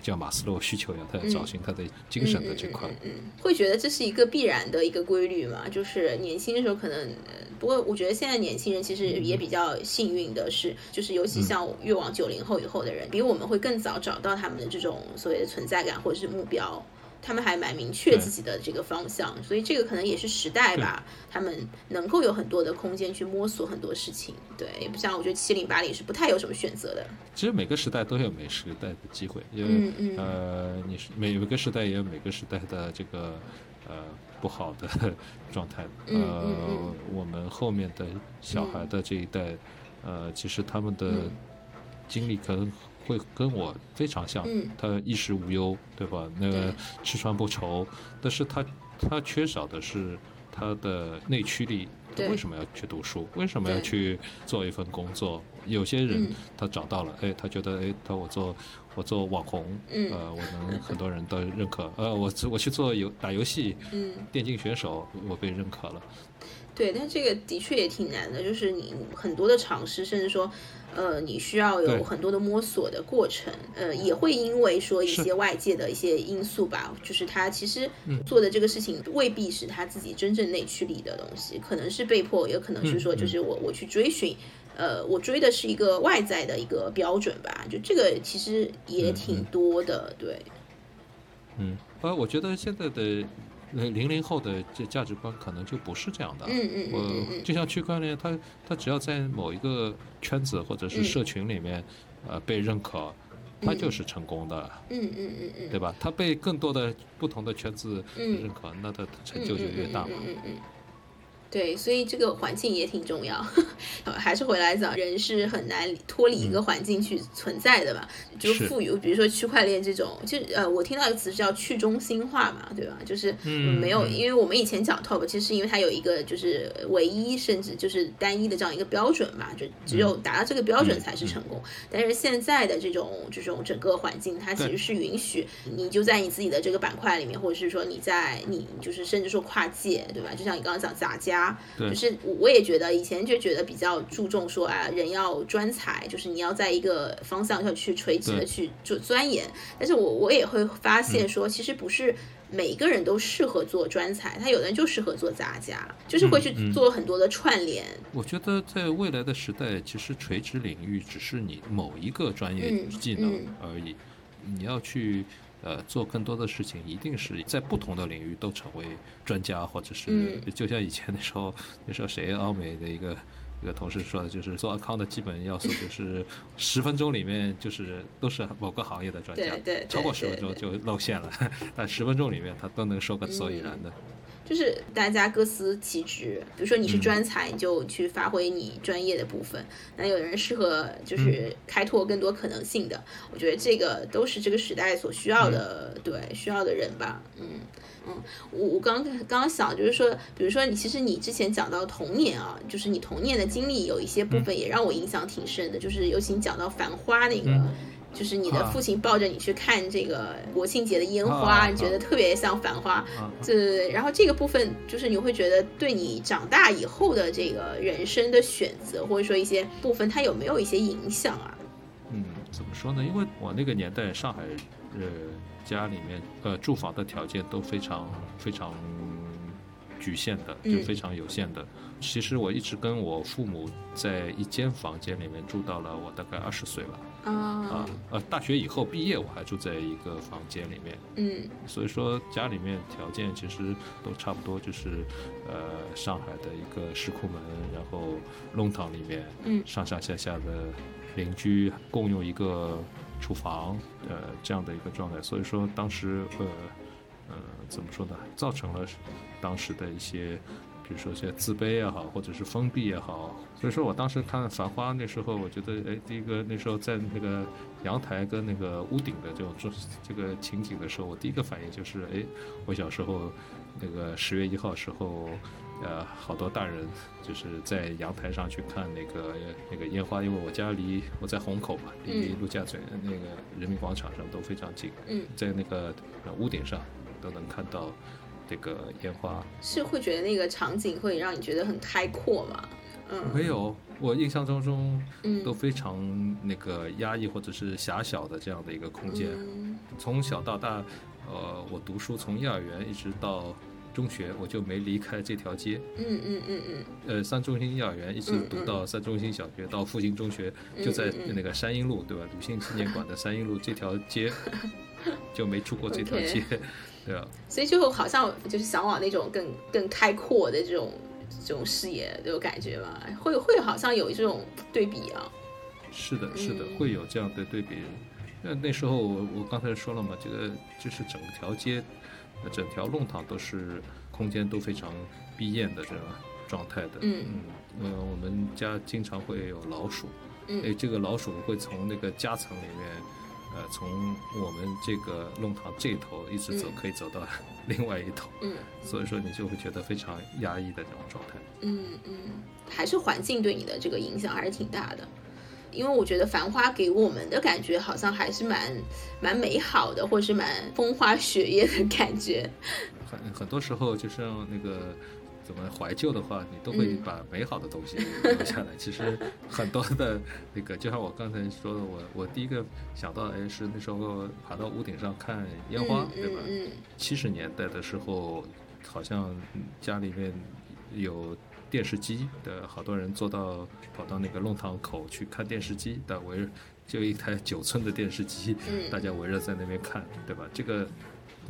[0.03, 2.89] 叫马斯洛需求呀，他要找寻他的精神的这块。
[3.03, 3.11] 嗯，
[3.41, 5.69] 会觉得这是一个必然的一个规律嘛？
[5.69, 7.11] 就是年轻的时候可能，
[7.59, 16.83] 不过我觉得现在年轻人其实也比较幸运的是，就是尤其像越往九零后以后的人，比我们会更早找到他们的这种所谓的存在感或者是目标。
[17.29, 24.35] 他们还蛮明确自己的这个方向，所以这个可能也是时代吧，他们能够有很多的空间去摸索很多事情。
[24.57, 27.07] 对，也不像我觉得七零八零是不太有什么选择的。
[27.35, 33.39] 其实每个时代都有每时代的机会，因为呃，你是每每个时代也有每个时代的这个
[33.87, 33.97] 呃
[34.41, 34.89] 不好的
[35.53, 35.87] 状态。
[36.07, 38.07] 呃，我们后面的
[38.41, 39.55] 小孩的这一代，
[40.03, 41.25] 呃，其实他们的
[42.09, 42.73] 经历可能。
[43.09, 44.47] 会跟我非常像，
[44.77, 46.31] 他衣食无忧，对吧？
[46.39, 47.87] 那个吃穿不愁，
[48.21, 48.65] 但是他
[48.99, 50.19] 他缺少的是
[50.53, 51.89] 他的内驱力。
[52.17, 53.29] 他为什么要去读书？
[53.37, 55.41] 为什么要去做一份工作？
[55.67, 58.57] 有些人他找到了，哎，他觉得，哎，他我做
[58.97, 61.89] 我做网红，呃，我能很多人都认可。
[61.97, 66.03] 呃，我我去做游打游戏，嗯电竞选手，我被认可了。
[66.75, 70.51] 对，但这个的确也挺难的，就是你很多的尝试，甚至说。
[70.99, 77.89] 呃，你需要有很多的摸索的过程，呃，也会因为说一些外界的一些因素吧，就是他其实
[78.27, 84.35] 做的这个事情未必是他自己真正内驱力的东西，可能是被迫，也可能是说就是我我去追寻，
[84.77, 90.37] 呃，我追的是一个外在的一个标准吧，就这个其实也挺多的，对。
[91.59, 93.25] 嗯，呃，我觉得现在的。
[93.73, 96.47] 零零零后的这价值观可能就不是这样的。
[96.49, 101.85] 嗯嗯我就像区块链，它它只要在某一个圈子或者是社群里面，
[102.27, 103.13] 呃，被认可，
[103.61, 104.71] 它就是成功的。
[104.91, 105.95] 嗯嗯嗯嗯，对吧？
[106.01, 110.11] 它被更多的不同的圈子认可，那它成就就越大嘛。
[110.27, 110.53] 嗯嗯。
[111.51, 113.45] 对，所以这个环境也挺重要。
[114.05, 118.07] 还是回来讲，人是很难脱离一个环境去存在的吧。
[118.39, 122.99] 就赋予，比如说区块链这种，就呃，我听到一个词叫去中心化嘛，对吧？
[123.05, 131.61] 就是没有，因为我们以前讲 top，其实因为它有一个就是唯一甚至就是单一的这样一个标准嘛，就只有达到这个标准才是成功。
[131.91, 140.35] 但是现在的这种这种整个环境，它其实是允许你就在你自己的这个板块里面，或者是说你在你就是甚至说跨界，对吧？
[140.35, 141.38] 就像你刚刚讲杂家。
[141.79, 149.45] 就是我也觉得以前就觉得比较注重说啊，人要专才，就是你要在一个方向上去垂直的去做钻研。
[149.79, 152.15] 但是我我也会发现说，其实不是
[152.51, 157.85] 每个人都适合做专才，他有的人就适合做杂家，就是会去做很多的串联。
[158.13, 163.95] 我觉得在未来的时代，其实垂直领域只是你某一个专业技能而已，
[164.45, 165.25] 你要去。
[165.63, 168.85] 呃，做更多的事情，一定是在不同的领域都成为
[169.25, 171.55] 专家，或者是就像以前那时候，
[171.85, 173.17] 那时候谁奥美的一个
[173.63, 176.25] 一个同事说的，就是做 account 的基本要素就是
[176.57, 179.45] 十分钟里面就是都是某个行业的专家，
[179.89, 181.31] 超过十分钟就露馅了，
[181.75, 183.93] 但十分钟里面他都能说个所以然的。
[184.49, 189.63] 就是大家各司其职，比如说你是专才，你就去发挥你专业的部分。
[189.97, 197.21] 那有人适合就是开拓更多可能性的，我觉得这个都是这个时代所需要的，对需要的人吧。
[197.39, 197.47] 嗯
[198.07, 198.15] 嗯，
[198.51, 207.63] 我我刚刚刚想就是说，比如说你其实你之前讲到童年啊，就是你童年的经历有一些部分也让我印象挺深的，就是尤其你讲到《繁花》那个。
[208.15, 213.05] 就是你的父亲抱着你去看这个国庆节的烟花，你觉得特别像繁花。
[213.43, 221.57] 这然后这个部分就是你会觉得对你长大以后的这个人生的选择，或者说一些部分，它有没有一些影响啊？
[222.11, 223.05] 嗯，怎么说呢？
[223.05, 224.43] 因为我那个年代上海，
[224.99, 225.07] 呃，
[225.65, 228.75] 家里面呃住房的条件都非常非常
[230.01, 231.65] 局限的，就非常有限的。
[232.01, 236.99] 其实我一直跟我父母在一间房间里面住到了我大概二十岁了。
[237.35, 237.87] 啊。
[238.11, 245.05] 呃，大学以后毕业我还住在一个房间里面，嗯，所以说家里面条件其实都差不多，就是
[245.47, 247.41] 呃上海的一个石库门，
[247.75, 248.15] 然后
[248.53, 250.65] 弄堂里面，嗯，上上下下的
[251.17, 252.79] 邻居共用一个
[253.21, 256.47] 厨房，呃这样的一个状态，所以说当时呃
[257.31, 257.37] 呃
[257.69, 258.87] 怎么说呢，造成了
[259.41, 260.39] 当时的一些。
[260.85, 267.45] 比如说一些自卑也好，或者是封闭也好，所以说我当时看《繁花》那时候，我觉得，哎，第一个那时候在那个
[267.83, 269.69] 阳台跟那个屋顶的这种这
[270.09, 272.25] 这个情景的时候，我第一个反应就是，哎，
[272.67, 273.33] 我小时候
[273.81, 275.29] 那个十月一号时候，
[275.83, 276.87] 呃，好多大人
[277.21, 279.35] 就是在阳台上去看那个
[279.73, 283.17] 那个烟花，因为我家离我在虹口嘛，离陆家嘴那个
[283.59, 285.93] 人民广场上都非常近，嗯，在那个
[286.39, 286.81] 屋顶上
[287.21, 287.93] 都能看到
[288.49, 289.45] 这个烟花。
[289.61, 292.69] 是会觉得那个场景会让你觉得很开阔吗？
[293.11, 295.03] 嗯，没有，我印象当中
[295.45, 299.31] 都非常那个压抑或者是狭小的这样的一个空间。
[299.99, 300.85] 从小到大，
[301.27, 303.55] 呃，我读书从幼儿园一直到
[303.95, 305.81] 中学，我就没离开这条街。
[305.97, 306.85] 嗯嗯嗯嗯。
[307.07, 310.53] 呃，三中心幼儿园一直读到三中心小学，到复兴中学，
[310.85, 312.25] 就在那个山阴路，对吧？
[312.35, 314.31] 鲁迅纪念馆的山阴路这条街，
[315.35, 316.45] 就没出过这条街，
[317.07, 317.27] 对啊？
[317.49, 320.93] 所以就好像就是想往那种更更开阔的这种。
[321.45, 323.03] 这种视野这种感觉吧？
[323.23, 325.31] 会会好像有这种对比啊。
[325.91, 327.77] 是的，是的，会有这样的对比。
[328.43, 330.49] 那那时候我我刚才说了嘛，这个
[330.79, 331.83] 就是整条街，
[332.53, 334.93] 整条弄堂都是空间都非常
[335.37, 335.99] 逼艳的这种
[336.47, 336.99] 状态的。
[337.01, 337.25] 嗯
[337.81, 337.93] 嗯。
[337.93, 340.09] 呃，我们家经常会有老鼠。
[340.47, 340.63] 嗯。
[340.65, 343.03] 哎，这个老鼠会从那个夹层里面，
[343.59, 347.21] 呃，从我们这个弄堂这头一直走，可以走到。
[347.67, 352.17] 另外一头，嗯，所以说你就会觉得非常压抑的这种状态，嗯嗯，
[352.67, 355.07] 还是环境对你的这个影响还是挺大的，
[355.71, 358.73] 因为我觉得繁花给我们的感觉好像还是蛮
[359.21, 362.49] 蛮美好的，或是蛮风花雪月的感觉，
[363.11, 364.97] 很很多时候就像那个。
[365.49, 368.67] 怎么怀旧的话，你都会把美好的东西留下来。
[368.77, 369.19] 其实
[369.49, 370.21] 很多的
[370.53, 372.63] 那个，就像我刚才说的，我我第一个
[372.95, 376.43] 想到的是那时候爬到屋顶上看烟花，对吧？
[376.99, 378.45] 七十年代的时候，
[378.87, 379.35] 好像
[379.81, 380.35] 家里面
[380.95, 381.35] 有
[381.71, 386.47] 电视机的，好多人坐到跑到那个弄堂口去看电视机的，围
[386.87, 388.55] 就一台九寸的电视机，
[388.91, 390.47] 大家围着在那边看，对吧？
[390.53, 390.87] 这个。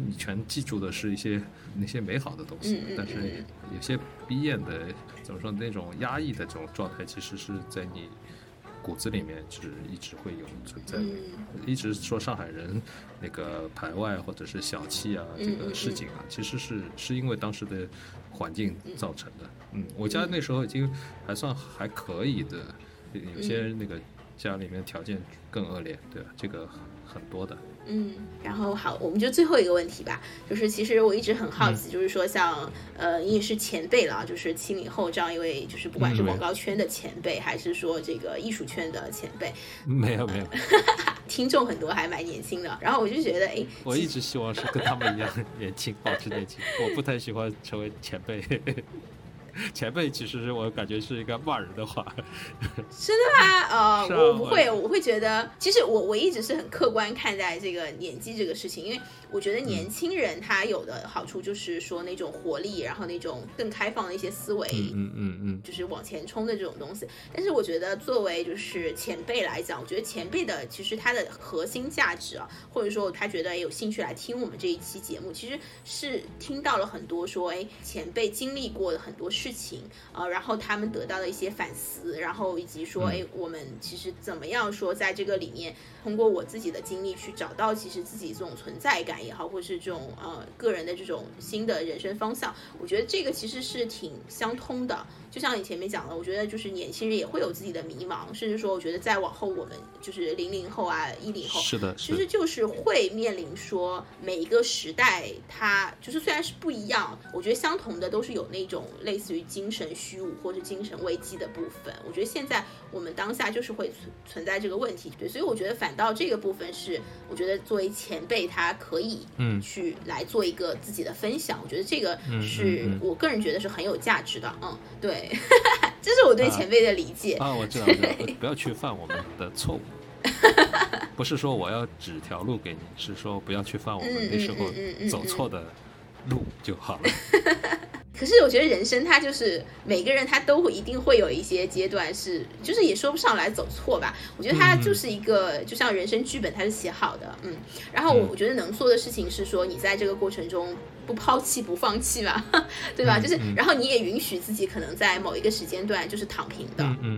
[0.00, 1.42] 你全记住的是一些
[1.74, 3.44] 那些美好的东西，但是
[3.74, 4.94] 有些逼艳的，
[5.24, 8.08] 怎么说那种压抑的这种状态，其实是在你
[8.80, 11.04] 骨子里面是一直会有存在的。
[11.66, 12.80] 一直说上海人
[13.20, 17.88] 那个排外或者是小气啊，这个市井啊，其实是是因为当时的
[18.30, 19.50] 环境造成的。
[19.72, 20.88] 嗯，我家那时候已经
[21.26, 22.74] 还算还可以的，
[23.34, 24.00] 有些那个
[24.36, 25.20] 家里面条件
[25.50, 26.30] 更恶劣，对吧？
[26.36, 26.68] 这个
[27.04, 27.58] 很多的。
[27.88, 28.12] 嗯，
[28.44, 39.52] 然后好，我们就最后一个问题吧，就是其实我一直很好奇，就是说像呃，你也是前辈了，就是七零后这样一位，就是不管是广告圈的前辈，还是说这个艺术圈的前辈，
[39.86, 40.46] 没有没有，
[41.26, 45.28] 听众很多还蛮年轻的，然后我就觉得，哎，我一直希望是跟他们一样
[45.58, 48.42] 年轻，保持年轻，我不太喜欢成为前辈。
[49.72, 52.04] 前辈其实我感觉是一个骂人的话，
[52.90, 53.62] 真的吗？
[54.08, 59.00] 呃，我不会，我会觉得，其实我我一直是很客观看待这个年纪这个事情，因为。
[59.30, 67.06] 我觉得年轻人他有的好处就是说那种活力，然后那种更开放的一些思维，嗯嗯嗯，就是往前冲的这种东西。
[67.30, 79.82] 但是我觉得作为就是前辈来讲，我觉得前辈的其实他的核心价值啊，或者说他觉得有兴趣来听我们这一期节目，其实是听到了很多说，哎，前辈经历过的很多事情
[80.12, 89.18] 呃，然后他们得到的一些反思，然后以及说，哎，我们其实怎么样说在这个里面，通过我自己的经历去找到其实自己这种存在感。
[89.18, 95.04] 也好，或是这种呃个人的这种新的人生方向，我觉得这个其实是挺相通的。
[95.30, 111.94] 就像你前面讲的，我觉得就是年轻人也会有自己的迷茫，甚至说，我觉得再往后，我们就是零零后啊、一零后，是的，其实就是会面临说每一个时代，它就是虽然是不一样，我觉得相同的都是有那种类似于精神虚无或者精神危机的部分。
[112.06, 125.30] 我觉得现在我们当下就是会存存在这个问题，对，所以我觉得反倒这个部分是，我觉得作为前辈，他可以嗯去来做一个自己的分享，我觉得这个是我个人觉得是很有价值的，嗯，对。
[126.00, 127.86] 这是我对前辈的理解啊，我 知道，
[128.38, 129.80] 不要去犯我们的错误，
[131.16, 134.70] 不是说我要指条路给你，是说不要去犯我们那时候
[135.10, 135.66] 走错的
[136.30, 137.10] 路就好了。
[138.18, 144.16] 可是我觉得人生它就是每个人他都会一定会有一些阶段是，就是也说不上来走错吧。
[144.36, 147.56] 我觉得它就是一个就像人生剧本，它是写好的，嗯。
[147.92, 152.44] 然后我我觉得能做的事情是说，你在这个过程中不抛弃不放弃嘛，
[152.96, 153.18] 对吧？
[153.18, 157.17] 就是然后你也允许自己可能在某一个时间段就是躺平的，嗯嗯。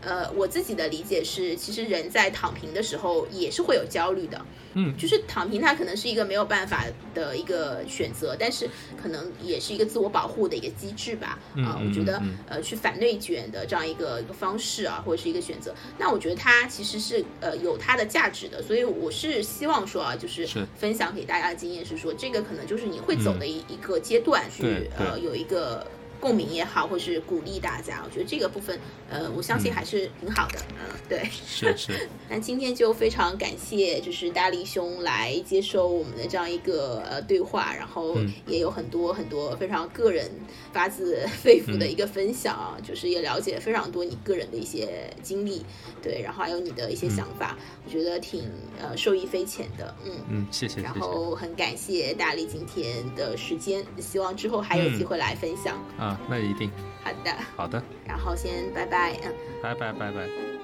[0.00, 4.40] 呃，我自己的理解是，其实人在躺平的时候也是会有焦虑的。
[4.74, 6.84] 嗯，就是躺平，它可能是一个没有办法
[7.14, 8.68] 的一个选择，但是
[9.02, 11.38] 可能也是一个自我保护的一个机制吧。
[11.56, 18.62] 啊，我觉得呃，去反内卷的这样一个一个方式啊，或者是一个选择，那我觉得它其实是呃有它的价值的。
[18.62, 20.46] 所以我是希望说啊，就是
[20.76, 25.84] 分享给大家的经验是说，这个可能就是你会走的一一个阶段，去呃有一个。
[26.20, 32.08] 共鸣也好，或是鼓励大家，我觉得这个部分，呃，我相信还是挺好的，嗯，对，是 是。
[32.28, 38.16] 那今天就非常感谢，就是大力兄来接受我们的这样一个呃对话，然后
[38.46, 40.30] 也有很多很多非常个人、
[40.72, 45.64] 发自肺腑的一个分享啊，就是也了解非常多你个人的一些经历，
[46.02, 47.56] 对，然后还有你的一些想法，
[47.86, 48.50] 我觉得挺
[48.80, 50.80] 呃受益匪浅的，嗯嗯，谢谢。
[50.80, 55.78] 然后很感谢大力今天的时间，希望之后还有机会来分享。
[56.08, 56.70] 啊，那一定。
[57.04, 59.32] 好的，好的，然后先拜拜，嗯，
[59.62, 60.57] 拜拜拜拜。